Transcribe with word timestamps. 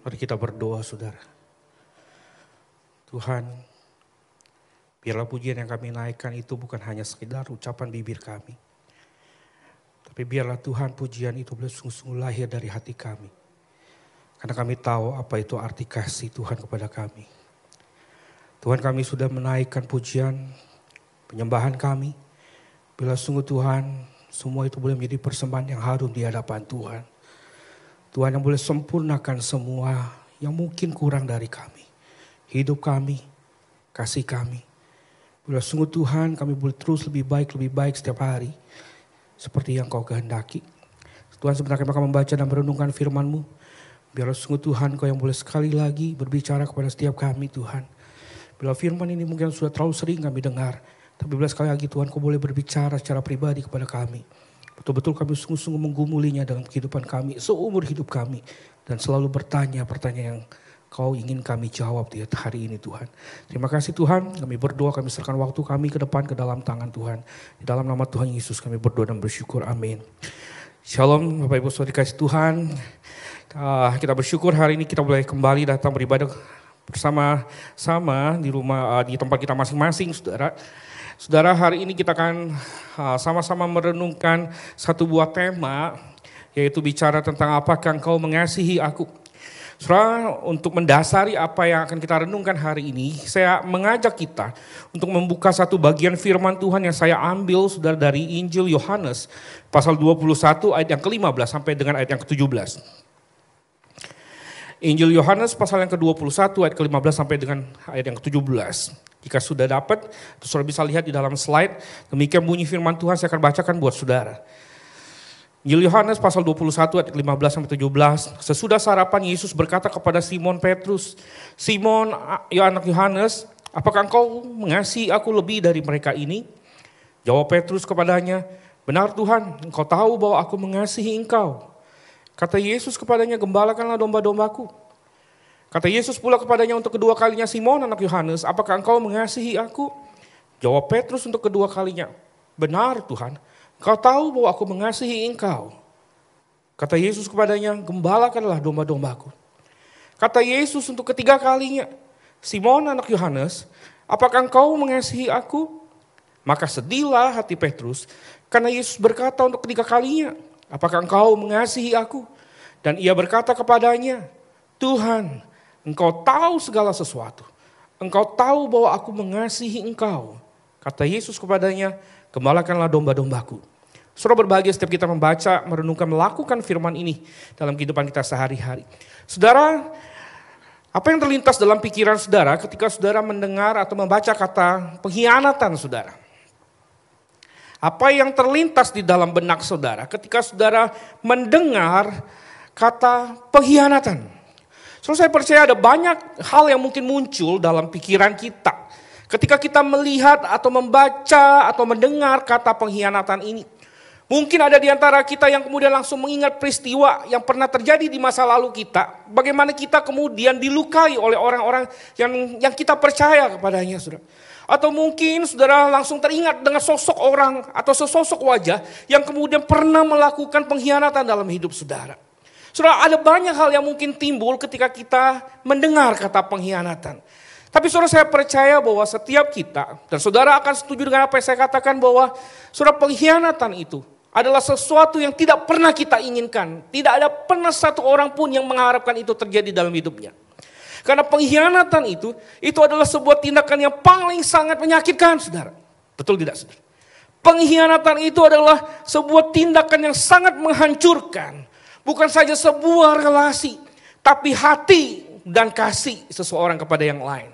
Mari 0.00 0.16
kita 0.16 0.32
berdoa 0.32 0.80
saudara. 0.80 1.20
Tuhan, 3.10 3.44
biarlah 5.04 5.28
pujian 5.28 5.60
yang 5.60 5.68
kami 5.68 5.92
naikkan 5.92 6.32
itu 6.32 6.56
bukan 6.56 6.80
hanya 6.80 7.04
sekedar 7.04 7.44
ucapan 7.52 7.92
bibir 7.92 8.16
kami. 8.16 8.56
Tapi 10.06 10.22
biarlah 10.24 10.56
Tuhan 10.56 10.96
pujian 10.96 11.36
itu 11.36 11.52
boleh 11.52 11.68
sungguh-sungguh 11.68 12.16
lahir 12.16 12.48
dari 12.48 12.72
hati 12.72 12.96
kami. 12.96 13.28
Karena 14.40 14.54
kami 14.56 14.74
tahu 14.80 15.12
apa 15.12 15.36
itu 15.36 15.60
arti 15.60 15.84
kasih 15.84 16.32
Tuhan 16.32 16.56
kepada 16.56 16.88
kami. 16.88 17.28
Tuhan 18.60 18.80
kami 18.80 19.04
sudah 19.04 19.28
menaikkan 19.28 19.84
pujian, 19.84 20.48
penyembahan 21.28 21.76
kami. 21.76 22.16
Bila 22.96 23.16
sungguh 23.20 23.44
Tuhan, 23.44 23.84
semua 24.32 24.64
itu 24.64 24.80
boleh 24.80 24.96
menjadi 24.96 25.20
persembahan 25.20 25.76
yang 25.76 25.82
harum 25.84 26.08
di 26.08 26.24
hadapan 26.24 26.64
Tuhan. 26.64 27.04
Tuhan 28.10 28.34
yang 28.34 28.42
boleh 28.42 28.58
sempurnakan 28.58 29.38
semua 29.38 30.10
yang 30.42 30.50
mungkin 30.50 30.90
kurang 30.90 31.30
dari 31.30 31.46
kami. 31.46 31.86
Hidup 32.50 32.82
kami, 32.82 33.22
kasih 33.94 34.26
kami. 34.26 34.66
Bila 35.46 35.62
sungguh 35.62 35.86
Tuhan 35.86 36.34
kami 36.34 36.58
boleh 36.58 36.74
terus 36.74 37.06
lebih 37.06 37.22
baik, 37.22 37.54
lebih 37.54 37.70
baik 37.70 37.94
setiap 37.94 38.18
hari. 38.22 38.50
Seperti 39.38 39.78
yang 39.78 39.86
kau 39.86 40.02
kehendaki. 40.02 40.60
Tuhan 41.40 41.56
sebenarnya 41.56 41.86
kami 41.86 41.90
akan 41.96 42.04
membaca 42.12 42.34
dan 42.36 42.44
merenungkan 42.44 42.90
firman-Mu. 42.92 43.40
Biarlah 44.12 44.36
sungguh 44.36 44.60
Tuhan 44.60 44.98
kau 44.98 45.08
yang 45.08 45.16
boleh 45.16 45.32
sekali 45.32 45.72
lagi 45.72 46.12
berbicara 46.12 46.68
kepada 46.68 46.90
setiap 46.90 47.16
kami 47.16 47.48
Tuhan. 47.48 47.86
Bila 48.60 48.76
firman 48.76 49.08
ini 49.08 49.24
mungkin 49.24 49.48
sudah 49.48 49.72
terlalu 49.72 49.96
sering 49.96 50.20
kami 50.20 50.44
dengar. 50.44 50.82
Tapi 51.16 51.32
bila 51.32 51.48
sekali 51.48 51.72
lagi 51.72 51.88
Tuhan 51.88 52.12
kau 52.12 52.20
boleh 52.20 52.36
berbicara 52.36 53.00
secara 53.00 53.24
pribadi 53.24 53.64
kepada 53.64 53.88
kami. 53.88 54.20
Betul-betul 54.80 55.12
kami 55.12 55.36
sungguh-sungguh 55.36 55.76
menggumulinya 55.76 56.48
dalam 56.48 56.64
kehidupan 56.64 57.04
kami, 57.04 57.36
seumur 57.36 57.84
hidup 57.84 58.08
kami. 58.08 58.40
Dan 58.88 58.96
selalu 58.96 59.28
bertanya 59.28 59.84
pertanyaan 59.84 60.40
yang 60.40 60.40
kau 60.90 61.14
ingin 61.14 61.44
kami 61.44 61.68
jawab 61.68 62.08
di 62.08 62.24
hari 62.24 62.66
ini 62.66 62.80
Tuhan. 62.80 63.06
Terima 63.46 63.68
kasih 63.68 63.92
Tuhan, 63.92 64.40
kami 64.40 64.56
berdoa, 64.56 64.90
kami 64.90 65.12
serahkan 65.12 65.38
waktu 65.38 65.60
kami 65.62 65.86
ke 65.92 66.00
depan 66.00 66.24
ke 66.24 66.32
dalam 66.32 66.64
tangan 66.64 66.88
Tuhan. 66.90 67.20
Di 67.60 67.64
dalam 67.68 67.84
nama 67.84 68.08
Tuhan 68.08 68.32
Yesus 68.32 68.58
kami 68.58 68.80
berdoa 68.80 69.12
dan 69.12 69.20
bersyukur, 69.20 69.62
amin. 69.68 70.02
Shalom 70.80 71.44
Bapak 71.44 71.60
Ibu 71.60 71.68
Saudara 71.68 71.92
dikasih 71.92 72.16
Tuhan. 72.16 72.72
Uh, 73.52 73.92
kita 74.00 74.16
bersyukur 74.16 74.56
hari 74.56 74.80
ini 74.80 74.88
kita 74.88 75.04
boleh 75.04 75.22
kembali 75.22 75.68
datang 75.68 75.92
beribadah 75.92 76.26
bersama-sama 76.88 78.40
di 78.40 78.48
rumah 78.48 78.98
uh, 78.98 79.04
di 79.04 79.14
tempat 79.14 79.38
kita 79.38 79.52
masing-masing 79.52 80.10
Saudara. 80.16 80.56
Saudara, 81.20 81.52
hari 81.52 81.84
ini 81.84 81.92
kita 81.92 82.16
akan 82.16 82.56
sama-sama 83.20 83.68
merenungkan 83.68 84.48
satu 84.72 85.04
buah 85.04 85.28
tema, 85.28 86.00
yaitu 86.56 86.80
bicara 86.80 87.20
tentang 87.20 87.60
apakah 87.60 87.92
engkau 87.92 88.16
mengasihi 88.16 88.80
aku. 88.80 89.04
Saudara, 89.76 90.40
untuk 90.48 90.72
mendasari 90.80 91.36
apa 91.36 91.68
yang 91.68 91.84
akan 91.84 92.00
kita 92.00 92.24
renungkan 92.24 92.56
hari 92.56 92.88
ini, 92.88 93.12
saya 93.20 93.60
mengajak 93.60 94.16
kita 94.16 94.56
untuk 94.96 95.12
membuka 95.12 95.52
satu 95.52 95.76
bagian 95.76 96.16
firman 96.16 96.56
Tuhan 96.56 96.88
yang 96.88 96.96
saya 96.96 97.20
ambil 97.20 97.68
saudara 97.68 98.00
dari 98.00 98.40
Injil 98.40 98.72
Yohanes, 98.72 99.28
pasal 99.68 100.00
21 100.00 100.24
ayat 100.72 100.88
yang 100.88 101.04
ke-15 101.04 101.36
sampai 101.44 101.76
dengan 101.76 102.00
ayat 102.00 102.16
yang 102.16 102.20
ke-17. 102.24 102.80
Injil 104.80 105.12
Yohanes 105.12 105.52
pasal 105.52 105.84
yang 105.84 105.92
ke-21 105.92 106.64
ayat 106.64 106.72
ke-15 106.80 107.12
sampai 107.12 107.36
dengan 107.36 107.68
ayat 107.92 108.08
yang 108.08 108.16
ke-17. 108.16 109.09
Jika 109.20 109.36
sudah 109.36 109.68
dapat, 109.68 110.08
saudara 110.40 110.64
bisa 110.64 110.80
lihat 110.80 111.04
di 111.04 111.12
dalam 111.12 111.36
slide. 111.36 111.76
Demikian 112.08 112.40
bunyi 112.40 112.64
firman 112.64 112.96
Tuhan 112.96 113.20
saya 113.20 113.28
akan 113.28 113.40
bacakan 113.40 113.76
buat 113.76 113.92
saudara. 113.92 114.40
Injil 115.60 115.84
Yohanes 115.84 116.16
pasal 116.16 116.40
21 116.40 117.04
ayat 117.04 117.12
15 117.12 117.52
sampai 117.52 117.70
17. 117.76 118.32
Sesudah 118.40 118.80
sarapan 118.80 119.28
Yesus 119.28 119.52
berkata 119.52 119.92
kepada 119.92 120.24
Simon 120.24 120.56
Petrus, 120.56 121.20
"Simon, 121.52 122.16
ya 122.48 122.72
anak 122.72 122.88
Yohanes, 122.88 123.44
apakah 123.68 124.08
engkau 124.08 124.40
mengasihi 124.40 125.12
aku 125.12 125.28
lebih 125.28 125.60
dari 125.60 125.84
mereka 125.84 126.16
ini?" 126.16 126.48
Jawab 127.28 127.52
Petrus 127.52 127.84
kepadanya, 127.84 128.48
"Benar 128.88 129.12
Tuhan, 129.12 129.68
engkau 129.68 129.84
tahu 129.84 130.16
bahwa 130.16 130.40
aku 130.40 130.56
mengasihi 130.56 131.12
engkau." 131.20 131.68
Kata 132.40 132.56
Yesus 132.56 132.96
kepadanya, 132.96 133.36
"Gembalakanlah 133.36 134.00
domba-dombaku." 134.00 134.79
Kata 135.70 135.86
Yesus 135.86 136.18
pula 136.18 136.34
kepadanya 136.34 136.74
untuk 136.74 136.98
kedua 136.98 137.14
kalinya, 137.14 137.46
Simon 137.46 137.86
anak 137.86 138.02
Yohanes, 138.02 138.42
apakah 138.42 138.82
engkau 138.82 138.98
mengasihi 138.98 139.54
aku? 139.54 139.86
Jawab 140.58 140.90
Petrus 140.90 141.22
untuk 141.30 141.46
kedua 141.46 141.70
kalinya, 141.70 142.10
benar 142.58 142.98
Tuhan, 143.06 143.38
kau 143.78 143.94
tahu 143.94 144.34
bahwa 144.34 144.48
aku 144.50 144.66
mengasihi 144.66 145.30
engkau. 145.30 145.70
Kata 146.74 146.98
Yesus 146.98 147.30
kepadanya, 147.30 147.78
gembalakanlah 147.78 148.58
domba-dombaku. 148.58 149.30
Kata 150.18 150.42
Yesus 150.42 150.90
untuk 150.90 151.06
ketiga 151.14 151.38
kalinya, 151.38 151.86
Simon 152.42 152.90
anak 152.90 153.06
Yohanes, 153.06 153.70
apakah 154.10 154.42
engkau 154.42 154.74
mengasihi 154.74 155.30
aku? 155.30 155.80
Maka 156.42 156.66
sedihlah 156.66 157.30
hati 157.30 157.54
Petrus, 157.54 158.10
karena 158.50 158.74
Yesus 158.74 158.98
berkata 158.98 159.46
untuk 159.46 159.62
ketiga 159.62 159.86
kalinya, 159.86 160.34
apakah 160.66 160.98
engkau 160.98 161.38
mengasihi 161.38 161.94
aku? 161.94 162.26
Dan 162.82 162.98
ia 162.98 163.14
berkata 163.14 163.54
kepadanya, 163.54 164.26
Tuhan, 164.80 165.46
Engkau 165.84 166.24
tahu 166.24 166.60
segala 166.60 166.92
sesuatu. 166.92 167.44
Engkau 168.00 168.24
tahu 168.36 168.68
bahwa 168.68 168.88
aku 168.96 169.10
mengasihi 169.12 169.84
engkau. 169.84 170.36
Kata 170.80 171.04
Yesus 171.04 171.36
kepadanya, 171.36 172.00
gembalakanlah 172.32 172.88
domba-dombaku. 172.88 173.60
Saudara 174.16 174.44
berbahagia 174.44 174.72
setiap 174.72 174.92
kita 174.92 175.08
membaca, 175.08 175.64
merenungkan, 175.64 176.08
melakukan 176.08 176.60
firman 176.60 176.92
ini 176.96 177.24
dalam 177.56 177.76
kehidupan 177.76 178.08
kita 178.08 178.20
sehari-hari. 178.20 178.84
Saudara, 179.24 179.88
apa 180.90 181.06
yang 181.12 181.20
terlintas 181.22 181.56
dalam 181.56 181.78
pikiran 181.78 182.18
saudara 182.18 182.58
ketika 182.58 182.90
saudara 182.90 183.22
mendengar 183.22 183.78
atau 183.78 183.94
membaca 183.94 184.32
kata 184.34 185.00
pengkhianatan 185.00 185.72
saudara? 185.78 186.12
Apa 187.80 188.12
yang 188.12 188.28
terlintas 188.36 188.92
di 188.92 189.00
dalam 189.00 189.32
benak 189.32 189.64
saudara 189.64 190.04
ketika 190.04 190.44
saudara 190.44 190.92
mendengar 191.24 192.26
kata 192.76 193.40
pengkhianatan? 193.48 194.39
So 195.00 195.16
saya 195.16 195.32
percaya 195.32 195.64
ada 195.64 195.76
banyak 195.76 196.44
hal 196.44 196.68
yang 196.68 196.80
mungkin 196.80 197.08
muncul 197.08 197.56
dalam 197.56 197.88
pikiran 197.88 198.36
kita. 198.36 198.88
Ketika 199.30 199.56
kita 199.56 199.80
melihat 199.80 200.44
atau 200.44 200.68
membaca 200.68 201.70
atau 201.70 201.84
mendengar 201.88 202.44
kata 202.44 202.76
pengkhianatan 202.76 203.40
ini. 203.40 203.64
Mungkin 204.30 204.62
ada 204.62 204.78
di 204.78 204.86
antara 204.86 205.18
kita 205.26 205.50
yang 205.50 205.66
kemudian 205.66 205.90
langsung 205.90 206.22
mengingat 206.22 206.62
peristiwa 206.62 207.26
yang 207.26 207.42
pernah 207.42 207.66
terjadi 207.66 208.06
di 208.06 208.14
masa 208.14 208.46
lalu 208.46 208.70
kita. 208.70 209.26
Bagaimana 209.26 209.74
kita 209.74 210.06
kemudian 210.06 210.54
dilukai 210.54 211.18
oleh 211.18 211.34
orang-orang 211.34 211.90
yang 212.14 212.62
yang 212.62 212.70
kita 212.70 212.94
percaya 212.94 213.50
kepadanya, 213.50 213.98
saudara. 213.98 214.22
Atau 214.70 214.94
mungkin 214.94 215.50
saudara 215.50 215.90
langsung 215.90 216.22
teringat 216.22 216.62
dengan 216.62 216.78
sosok 216.78 217.18
orang 217.18 217.74
atau 217.74 217.90
sesosok 217.90 218.38
wajah 218.38 218.78
yang 219.10 219.26
kemudian 219.26 219.66
pernah 219.66 220.06
melakukan 220.06 220.62
pengkhianatan 220.62 221.26
dalam 221.26 221.50
hidup 221.50 221.74
saudara. 221.74 222.14
Saudara, 222.70 223.02
ada 223.02 223.18
banyak 223.18 223.54
hal 223.54 223.70
yang 223.74 223.84
mungkin 223.84 224.14
timbul 224.14 224.54
ketika 224.58 224.86
kita 224.86 225.42
mendengar 225.66 226.14
kata 226.14 226.46
pengkhianatan. 226.46 227.18
Tapi 227.70 227.86
saudara 227.86 228.10
saya 228.10 228.26
percaya 228.26 228.82
bahwa 228.82 229.06
setiap 229.06 229.54
kita, 229.54 229.94
dan 230.10 230.18
saudara 230.18 230.58
akan 230.58 230.74
setuju 230.74 231.06
dengan 231.06 231.30
apa 231.30 231.38
yang 231.38 231.46
saya 231.46 231.58
katakan 231.58 232.02
bahwa 232.02 232.34
saudara 232.74 232.98
pengkhianatan 232.98 233.78
itu 233.78 234.02
adalah 234.34 234.58
sesuatu 234.58 235.22
yang 235.22 235.30
tidak 235.34 235.66
pernah 235.70 235.94
kita 235.94 236.18
inginkan. 236.18 236.82
Tidak 236.90 237.12
ada 237.22 237.30
pernah 237.30 237.70
satu 237.70 238.02
orang 238.02 238.34
pun 238.34 238.50
yang 238.50 238.66
mengharapkan 238.66 239.14
itu 239.18 239.34
terjadi 239.34 239.70
dalam 239.70 239.94
hidupnya. 239.94 240.34
Karena 241.06 241.24
pengkhianatan 241.26 242.02
itu, 242.10 242.34
itu 242.58 242.78
adalah 242.82 243.06
sebuah 243.06 243.38
tindakan 243.38 243.78
yang 243.78 243.94
paling 244.02 244.42
sangat 244.42 244.78
menyakitkan 244.78 245.38
saudara. 245.38 245.72
Betul 246.18 246.42
tidak 246.42 246.58
saudara? 246.58 246.78
Pengkhianatan 247.40 248.16
itu 248.20 248.40
adalah 248.44 248.76
sebuah 249.08 249.54
tindakan 249.54 250.12
yang 250.12 250.16
sangat 250.16 250.58
menghancurkan. 250.60 251.69
Bukan 252.00 252.28
saja 252.32 252.56
sebuah 252.56 253.20
relasi, 253.20 253.76
tapi 254.24 254.56
hati 254.56 255.24
dan 255.44 255.68
kasih 255.68 256.20
seseorang 256.32 256.80
kepada 256.80 257.04
yang 257.04 257.20
lain. 257.20 257.52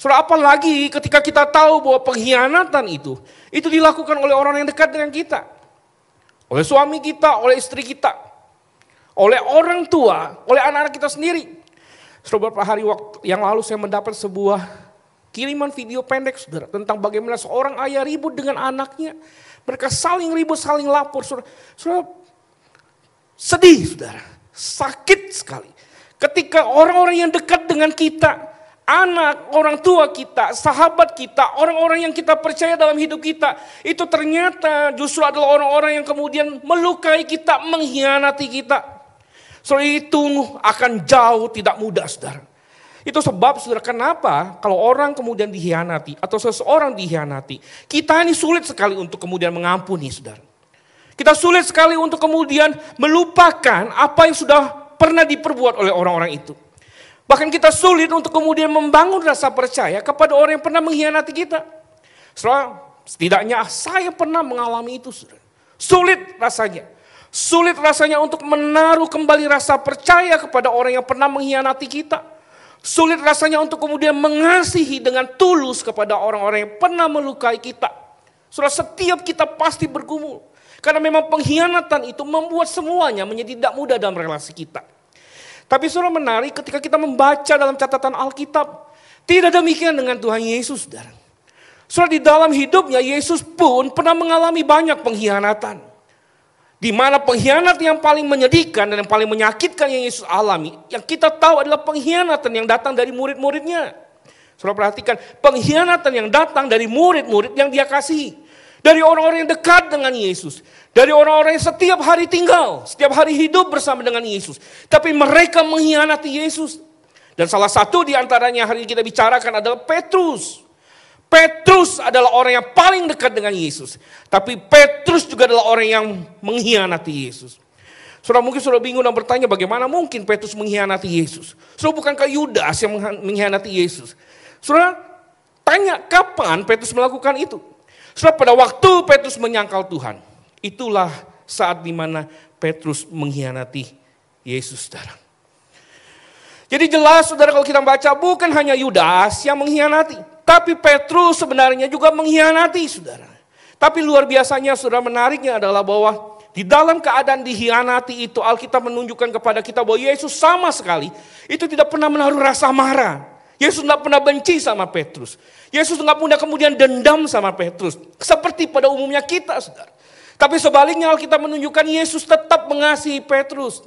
Saudara, 0.00 0.24
apalagi 0.24 0.90
ketika 0.90 1.22
kita 1.22 1.46
tahu 1.46 1.78
bahwa 1.84 2.02
pengkhianatan 2.02 2.84
itu, 2.90 3.14
itu 3.54 3.68
dilakukan 3.70 4.18
oleh 4.18 4.34
orang 4.34 4.58
yang 4.58 4.66
dekat 4.66 4.90
dengan 4.90 5.14
kita. 5.14 5.46
Oleh 6.50 6.66
suami 6.66 6.98
kita, 6.98 7.38
oleh 7.38 7.54
istri 7.54 7.86
kita. 7.86 8.10
Oleh 9.14 9.38
orang 9.38 9.86
tua, 9.86 10.42
oleh 10.48 10.58
anak-anak 10.58 10.92
kita 10.96 11.06
sendiri. 11.06 11.44
Saudara, 12.24 12.50
beberapa 12.50 12.62
hari 12.66 12.82
waktu 12.82 13.22
yang 13.28 13.44
lalu 13.44 13.62
saya 13.62 13.78
mendapat 13.78 14.16
sebuah 14.16 14.64
kiriman 15.30 15.70
video 15.70 16.02
pendek 16.02 16.34
saudara. 16.40 16.66
Tentang 16.66 16.98
bagaimana 16.98 17.38
seorang 17.38 17.78
ayah 17.86 18.02
ribut 18.02 18.34
dengan 18.34 18.58
anaknya. 18.58 19.14
Mereka 19.62 19.86
saling 19.86 20.34
ribut, 20.34 20.58
saling 20.58 20.88
lapor. 20.88 21.22
Saudara 21.22 22.02
Sedih 23.42 23.82
saudara, 23.82 24.22
sakit 24.54 25.20
sekali. 25.34 25.66
Ketika 26.14 26.70
orang-orang 26.70 27.26
yang 27.26 27.30
dekat 27.34 27.66
dengan 27.66 27.90
kita, 27.90 28.38
anak, 28.86 29.50
orang 29.50 29.82
tua 29.82 30.14
kita, 30.14 30.54
sahabat 30.54 31.18
kita, 31.18 31.58
orang-orang 31.58 32.06
yang 32.06 32.14
kita 32.14 32.38
percaya 32.38 32.78
dalam 32.78 32.94
hidup 32.94 33.18
kita, 33.18 33.58
itu 33.82 34.06
ternyata 34.06 34.94
justru 34.94 35.26
adalah 35.26 35.58
orang-orang 35.58 35.98
yang 35.98 36.06
kemudian 36.06 36.62
melukai 36.62 37.26
kita, 37.26 37.66
mengkhianati 37.66 38.46
kita. 38.46 38.78
Saudara 39.58 39.90
itu 39.90 40.22
akan 40.62 41.02
jauh 41.02 41.50
tidak 41.50 41.82
mudah 41.82 42.06
saudara. 42.06 42.46
Itu 43.02 43.18
sebab 43.18 43.58
saudara 43.58 43.82
kenapa 43.82 44.62
kalau 44.62 44.78
orang 44.78 45.18
kemudian 45.18 45.50
dihianati 45.50 46.14
atau 46.22 46.38
seseorang 46.38 46.94
dihianati. 46.94 47.58
Kita 47.90 48.22
ini 48.22 48.38
sulit 48.38 48.62
sekali 48.70 48.94
untuk 48.94 49.18
kemudian 49.18 49.50
mengampuni 49.50 50.14
saudara. 50.14 50.51
Kita 51.12 51.36
sulit 51.36 51.68
sekali 51.68 51.92
untuk 51.92 52.16
kemudian 52.16 52.72
melupakan 52.96 53.92
apa 53.92 54.26
yang 54.28 54.36
sudah 54.36 54.96
pernah 54.96 55.26
diperbuat 55.28 55.76
oleh 55.82 55.92
orang-orang 55.92 56.40
itu. 56.40 56.56
Bahkan 57.28 57.48
kita 57.48 57.72
sulit 57.72 58.08
untuk 58.12 58.32
kemudian 58.32 58.68
membangun 58.68 59.22
rasa 59.22 59.48
percaya 59.52 60.00
kepada 60.04 60.36
orang 60.36 60.58
yang 60.58 60.64
pernah 60.64 60.80
mengkhianati 60.84 61.32
kita. 61.32 61.64
Saudara, 62.36 62.76
setidaknya 63.04 63.64
saya 63.68 64.10
pernah 64.12 64.40
mengalami 64.40 65.00
itu. 65.00 65.12
Sulit 65.76 66.36
rasanya. 66.40 66.88
Sulit 67.32 67.80
rasanya 67.80 68.20
untuk 68.20 68.44
menaruh 68.44 69.08
kembali 69.08 69.48
rasa 69.48 69.80
percaya 69.80 70.36
kepada 70.36 70.68
orang 70.68 71.00
yang 71.00 71.06
pernah 71.06 71.32
mengkhianati 71.32 71.88
kita. 71.88 72.20
Sulit 72.82 73.22
rasanya 73.22 73.62
untuk 73.62 73.78
kemudian 73.80 74.12
mengasihi 74.12 74.98
dengan 75.00 75.24
tulus 75.38 75.80
kepada 75.80 76.18
orang-orang 76.18 76.68
yang 76.68 76.74
pernah 76.76 77.06
melukai 77.08 77.56
kita. 77.56 77.88
Sudah 78.52 78.68
setiap 78.68 79.24
kita 79.24 79.48
pasti 79.48 79.88
bergumul. 79.88 80.51
Karena 80.82 80.98
memang 80.98 81.30
pengkhianatan 81.30 82.10
itu 82.10 82.26
membuat 82.26 82.66
semuanya 82.66 83.22
menjadi 83.22 83.54
tidak 83.54 83.72
mudah 83.78 83.96
dalam 84.02 84.18
relasi 84.18 84.50
kita. 84.50 84.82
Tapi 85.70 85.86
surah 85.86 86.10
menarik 86.10 86.58
ketika 86.58 86.82
kita 86.82 86.98
membaca 86.98 87.54
dalam 87.54 87.78
catatan 87.78 88.12
Alkitab. 88.18 88.90
Tidak 89.22 89.54
demikian 89.54 89.94
dengan 89.94 90.18
Tuhan 90.18 90.42
Yesus, 90.42 90.90
saudara. 90.90 91.14
Surah 91.86 92.10
di 92.10 92.18
dalam 92.18 92.50
hidupnya 92.50 92.98
Yesus 92.98 93.46
pun 93.46 93.94
pernah 93.94 94.10
mengalami 94.10 94.66
banyak 94.66 94.98
pengkhianatan. 95.06 95.78
Di 96.82 96.90
mana 96.90 97.22
pengkhianat 97.22 97.78
yang 97.78 98.02
paling 98.02 98.26
menyedihkan 98.26 98.90
dan 98.90 99.06
yang 99.06 99.10
paling 99.12 99.30
menyakitkan 99.30 99.86
yang 99.86 100.02
Yesus 100.02 100.26
alami, 100.26 100.74
yang 100.90 100.98
kita 100.98 101.30
tahu 101.30 101.62
adalah 101.62 101.78
pengkhianatan 101.86 102.50
yang 102.50 102.66
datang 102.66 102.98
dari 102.98 103.14
murid-muridnya. 103.14 103.94
Saudara 104.58 104.90
perhatikan, 104.90 105.14
pengkhianatan 105.38 106.10
yang 106.10 106.26
datang 106.26 106.66
dari 106.66 106.90
murid-murid 106.90 107.54
yang 107.54 107.70
dia 107.70 107.86
kasih. 107.86 108.34
Dari 108.82 108.98
orang-orang 108.98 109.46
yang 109.46 109.50
dekat 109.54 109.94
dengan 109.94 110.10
Yesus. 110.10 110.58
Dari 110.90 111.14
orang-orang 111.14 111.56
yang 111.56 111.64
setiap 111.64 112.02
hari 112.02 112.26
tinggal, 112.26 112.82
setiap 112.84 113.14
hari 113.14 113.38
hidup 113.38 113.70
bersama 113.70 114.02
dengan 114.02 114.20
Yesus. 114.26 114.58
Tapi 114.90 115.14
mereka 115.14 115.62
mengkhianati 115.62 116.28
Yesus. 116.42 116.82
Dan 117.32 117.48
salah 117.48 117.70
satu 117.70 118.04
di 118.04 118.12
antaranya 118.12 118.68
hari 118.68 118.84
ini 118.84 118.90
kita 118.90 119.00
bicarakan 119.00 119.62
adalah 119.62 119.80
Petrus. 119.86 120.60
Petrus 121.32 121.96
adalah 121.96 122.36
orang 122.36 122.60
yang 122.60 122.66
paling 122.76 123.08
dekat 123.08 123.32
dengan 123.32 123.56
Yesus. 123.56 123.96
Tapi 124.28 124.60
Petrus 124.60 125.24
juga 125.24 125.48
adalah 125.48 125.64
orang 125.64 125.88
yang 125.88 126.06
mengkhianati 126.44 127.24
Yesus. 127.24 127.56
Saudara 128.20 128.44
mungkin 128.44 128.60
sudah 128.60 128.78
bingung 128.78 129.00
dan 129.00 129.16
bertanya 129.16 129.48
bagaimana 129.48 129.88
mungkin 129.88 130.28
Petrus 130.28 130.52
mengkhianati 130.52 131.08
Yesus. 131.08 131.56
Saudara 131.80 131.96
bukankah 132.04 132.28
Yudas 132.28 132.76
yang 132.84 133.00
mengkhianati 133.00 133.70
Yesus? 133.72 134.12
Saudara 134.60 134.92
tanya 135.64 136.04
kapan 136.04 136.68
Petrus 136.68 136.92
melakukan 136.92 137.32
itu? 137.40 137.71
Saudara 138.12 138.36
pada 138.36 138.52
waktu 138.52 138.90
Petrus 139.08 139.36
menyangkal 139.40 139.88
Tuhan. 139.88 140.20
Itulah 140.62 141.10
saat 141.48 141.82
di 141.82 141.90
mana 141.90 142.28
Petrus 142.60 143.02
mengkhianati 143.08 143.90
Yesus 144.46 144.86
saudara. 144.86 145.18
Jadi 146.72 146.88
jelas 146.88 147.28
saudara 147.28 147.52
kalau 147.52 147.66
kita 147.66 147.84
baca 147.84 148.10
bukan 148.16 148.48
hanya 148.54 148.72
Yudas 148.72 149.44
yang 149.44 149.60
mengkhianati. 149.60 150.16
Tapi 150.42 150.72
Petrus 150.78 151.40
sebenarnya 151.40 151.90
juga 151.90 152.08
mengkhianati 152.14 152.82
saudara. 152.88 153.28
Tapi 153.76 153.98
luar 154.00 154.24
biasanya 154.24 154.78
saudara 154.78 155.02
menariknya 155.02 155.58
adalah 155.58 155.82
bahwa 155.82 156.38
di 156.52 156.62
dalam 156.62 157.00
keadaan 157.00 157.40
dihianati 157.40 158.28
itu 158.28 158.44
Alkitab 158.44 158.84
menunjukkan 158.84 159.40
kepada 159.40 159.64
kita 159.64 159.80
bahwa 159.80 159.96
Yesus 159.96 160.36
sama 160.36 160.68
sekali 160.68 161.08
itu 161.48 161.64
tidak 161.64 161.88
pernah 161.88 162.12
menaruh 162.12 162.36
rasa 162.36 162.68
marah. 162.68 163.31
Yesus 163.62 163.86
tidak 163.86 164.02
pernah 164.02 164.18
benci 164.18 164.58
sama 164.58 164.90
Petrus. 164.90 165.38
Yesus 165.70 165.94
tidak 165.94 166.18
pernah 166.18 166.34
kemudian 166.34 166.74
dendam 166.74 167.30
sama 167.30 167.54
Petrus. 167.54 167.94
Seperti 168.18 168.66
pada 168.66 168.90
umumnya 168.90 169.22
kita 169.22 169.62
saudara. 169.62 169.94
Tapi 170.34 170.58
sebaliknya 170.58 171.06
Alkitab 171.14 171.38
menunjukkan 171.38 171.86
Yesus 171.86 172.26
tetap 172.26 172.66
mengasihi 172.66 173.22
Petrus. 173.22 173.86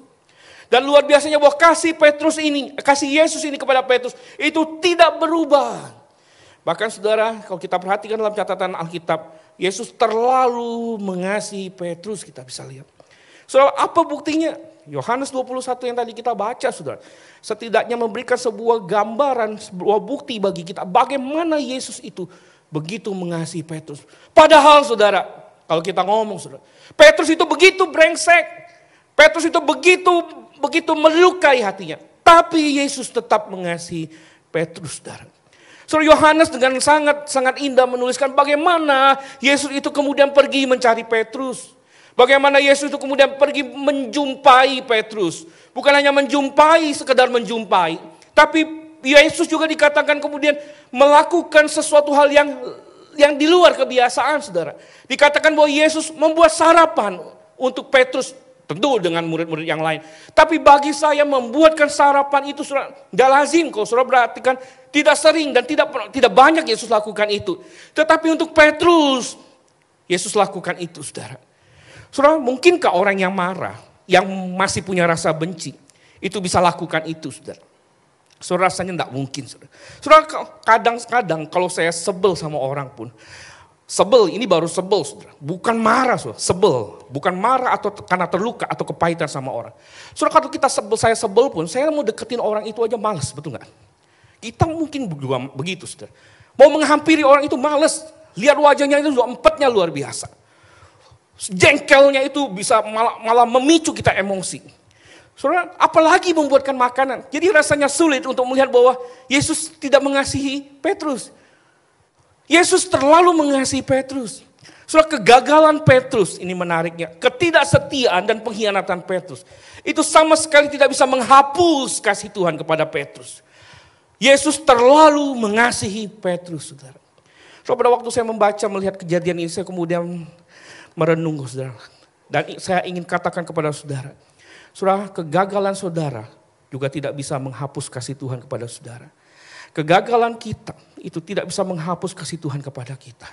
Dan 0.71 0.87
luar 0.87 1.03
biasanya 1.03 1.35
bahwa 1.35 1.53
kasih 1.59 1.91
Petrus 1.91 2.39
ini, 2.39 2.71
kasih 2.79 3.19
Yesus 3.21 3.43
ini 3.43 3.59
kepada 3.59 3.83
Petrus 3.83 4.15
itu 4.39 4.63
tidak 4.79 5.19
berubah. 5.19 5.91
Bahkan 6.65 6.89
saudara, 6.89 7.43
kalau 7.45 7.59
kita 7.59 7.77
perhatikan 7.77 8.17
dalam 8.17 8.33
catatan 8.33 8.73
Alkitab, 8.73 9.35
Yesus 9.59 9.91
terlalu 9.93 10.97
mengasihi 10.97 11.69
Petrus, 11.69 12.25
kita 12.25 12.41
bisa 12.41 12.65
lihat. 12.65 12.87
Saudara, 13.45 13.75
apa 13.77 14.01
buktinya? 14.01 14.57
Yohanes 14.85 15.33
21 15.33 15.89
yang 15.89 15.97
tadi 15.97 16.11
kita 16.13 16.31
baca, 16.37 16.69
saudara. 16.69 17.01
Setidaknya 17.41 17.97
memberikan 17.97 18.37
sebuah 18.37 18.85
gambaran, 18.85 19.57
sebuah 19.57 19.97
bukti 19.97 20.37
bagi 20.37 20.61
kita. 20.61 20.85
Bagaimana 20.85 21.57
Yesus 21.57 21.97
itu 22.01 22.29
begitu 22.69 23.09
mengasihi 23.13 23.65
Petrus. 23.65 24.05
Padahal 24.31 24.85
saudara, 24.85 25.25
kalau 25.65 25.81
kita 25.81 26.05
ngomong 26.05 26.37
saudara. 26.37 26.61
Petrus 26.93 27.29
itu 27.33 27.43
begitu 27.49 27.83
brengsek. 27.89 28.45
Petrus 29.17 29.47
itu 29.49 29.59
begitu 29.61 30.13
begitu 30.61 30.91
melukai 30.93 31.61
hatinya. 31.61 31.97
Tapi 32.25 32.81
Yesus 32.81 33.09
tetap 33.09 33.49
mengasihi 33.49 34.09
Petrus, 34.49 35.01
saudara. 35.01 35.25
Saudara 35.85 36.09
Yohanes 36.09 36.49
dengan 36.49 36.81
sangat 36.81 37.29
sangat 37.29 37.61
indah 37.61 37.85
menuliskan 37.85 38.33
bagaimana 38.33 39.21
Yesus 39.37 39.69
itu 39.69 39.93
kemudian 39.93 40.33
pergi 40.33 40.65
mencari 40.65 41.05
Petrus. 41.05 41.74
Bagaimana 42.15 42.63
Yesus 42.63 42.87
itu 42.87 42.95
kemudian 42.95 43.35
pergi 43.35 43.67
menjumpai 43.67 44.81
Petrus. 44.87 45.43
Bukan 45.75 45.91
hanya 45.91 46.15
menjumpai, 46.15 46.87
sekedar 46.95 47.27
menjumpai. 47.27 47.99
Tapi 48.31 48.63
Yesus 49.03 49.51
juga 49.51 49.67
dikatakan 49.67 50.23
kemudian 50.23 50.55
melakukan 50.89 51.67
sesuatu 51.67 52.15
hal 52.15 52.31
yang 52.31 52.49
yang 53.19 53.35
di 53.35 53.47
luar 53.47 53.75
kebiasaan 53.75 54.39
saudara. 54.39 54.79
Dikatakan 55.11 55.51
bahwa 55.51 55.67
Yesus 55.67 56.11
membuat 56.15 56.55
sarapan 56.55 57.19
untuk 57.59 57.91
Petrus 57.91 58.31
Tentu 58.65 58.97
dengan 58.97 59.21
murid-murid 59.29 59.61
yang 59.61 59.77
lain. 59.77 60.01
Tapi 60.33 60.57
bagi 60.57 60.89
saya 60.89 61.21
membuatkan 61.21 61.85
sarapan 61.85 62.49
itu 62.49 62.65
sudah 62.65 62.89
tidak 63.13 63.29
lazim. 63.29 63.69
Kalau 63.69 63.85
sudah 63.85 64.01
perhatikan 64.01 64.57
tidak 64.89 65.13
sering 65.21 65.53
dan 65.53 65.69
tidak 65.69 65.93
tidak 66.09 66.33
banyak 66.33 66.65
Yesus 66.65 66.89
lakukan 66.89 67.29
itu. 67.29 67.61
Tetapi 67.93 68.25
untuk 68.33 68.57
Petrus, 68.57 69.37
Yesus 70.09 70.33
lakukan 70.33 70.81
itu 70.81 71.05
saudara. 71.05 71.37
Saudara 72.15 72.39
mungkinkah 72.39 72.95
orang 72.95 73.19
yang 73.19 73.35
marah, 73.35 73.75
yang 74.07 74.23
masih 74.55 74.87
punya 74.87 75.03
rasa 75.03 75.35
benci, 75.35 75.75
itu 76.23 76.39
bisa 76.39 76.63
lakukan 76.63 77.03
itu 77.11 77.27
saudara. 77.27 77.59
Saudara 78.39 78.71
rasanya 78.71 79.03
tidak 79.03 79.11
mungkin 79.11 79.43
saudara. 79.43 79.67
Saudara 79.99 80.23
kadang-kadang 80.63 81.43
kalau 81.51 81.67
saya 81.67 81.91
sebel 81.91 82.39
sama 82.39 82.55
orang 82.55 82.87
pun, 82.87 83.11
Sebel, 83.85 84.33
ini 84.33 84.49
baru 84.49 84.65
sebel, 84.65 85.05
saudara. 85.05 85.29
Bukan 85.37 85.77
marah, 85.77 86.17
saudara. 86.17 86.41
Sebel. 86.41 87.05
Bukan 87.05 87.37
marah 87.37 87.77
atau 87.77 87.93
karena 87.93 88.25
terluka 88.25 88.65
atau 88.65 88.81
kepahitan 88.81 89.29
sama 89.29 89.53
orang. 89.53 89.75
Saudara, 90.17 90.41
kalau 90.41 90.49
kita 90.49 90.65
sebel, 90.65 90.97
saya 90.97 91.13
sebel 91.13 91.53
pun, 91.53 91.69
saya 91.69 91.93
mau 91.93 92.01
deketin 92.01 92.41
orang 92.41 92.65
itu 92.65 92.81
aja 92.81 92.97
males, 92.97 93.29
betul 93.29 93.53
nggak? 93.53 93.67
Kita 94.41 94.65
mungkin 94.65 95.05
begitu, 95.53 95.85
saudara. 95.85 96.09
Mau 96.57 96.73
menghampiri 96.73 97.21
orang 97.21 97.45
itu 97.45 97.53
males. 97.59 98.01
Lihat 98.33 98.57
wajahnya 98.57 99.05
itu 99.05 99.13
empatnya 99.13 99.69
luar 99.69 99.93
biasa. 99.93 100.33
Jengkelnya 101.35 102.23
itu 102.23 102.47
bisa 102.47 102.79
malah, 102.81 103.19
malah 103.19 103.47
memicu 103.47 103.91
kita 103.91 104.15
emosi. 104.15 104.63
Saudara, 105.35 105.75
apalagi 105.75 106.31
membuatkan 106.31 106.71
makanan. 106.71 107.27
Jadi 107.27 107.51
rasanya 107.51 107.91
sulit 107.91 108.23
untuk 108.23 108.47
melihat 108.47 108.71
bahwa 108.71 108.95
Yesus 109.27 109.67
tidak 109.67 109.99
mengasihi 109.99 110.63
Petrus. 110.79 111.27
Yesus 112.47 112.87
terlalu 112.87 113.35
mengasihi 113.35 113.83
Petrus. 113.83 114.47
Soal 114.87 115.03
kegagalan 115.11 115.81
Petrus, 115.83 116.39
ini 116.39 116.55
menariknya. 116.55 117.11
Ketidaksetiaan 117.19 118.23
dan 118.23 118.37
pengkhianatan 118.39 119.03
Petrus. 119.03 119.43
Itu 119.83 120.05
sama 120.05 120.39
sekali 120.39 120.71
tidak 120.71 120.93
bisa 120.93 121.03
menghapus 121.03 121.99
kasih 121.99 122.31
Tuhan 122.31 122.55
kepada 122.55 122.87
Petrus. 122.87 123.43
Yesus 124.21 124.55
terlalu 124.61 125.35
mengasihi 125.35 126.07
Petrus, 126.07 126.71
saudara. 126.71 126.95
So, 127.65 127.73
pada 127.73 127.89
waktu 127.89 128.07
saya 128.13 128.23
membaca, 128.23 128.61
melihat 128.69 128.95
kejadian 128.95 129.41
ini, 129.41 129.49
saya 129.49 129.65
kemudian 129.65 130.23
merenung, 130.95 131.43
saudara. 131.45 131.75
Dan 132.25 132.57
saya 132.57 132.81
ingin 132.87 133.05
katakan 133.05 133.45
kepada 133.45 133.69
saudara. 133.69 134.15
Saudara, 134.73 135.07
kegagalan 135.11 135.75
saudara 135.77 136.25
juga 136.73 136.89
tidak 136.89 137.13
bisa 137.15 137.37
menghapus 137.37 137.87
kasih 137.87 138.17
Tuhan 138.17 138.43
kepada 138.43 138.65
saudara. 138.65 139.07
Kegagalan 139.75 140.39
kita 140.39 140.73
itu 140.99 141.19
tidak 141.19 141.51
bisa 141.51 141.61
menghapus 141.61 142.15
kasih 142.15 142.39
Tuhan 142.39 142.63
kepada 142.63 142.95
kita. 142.95 143.27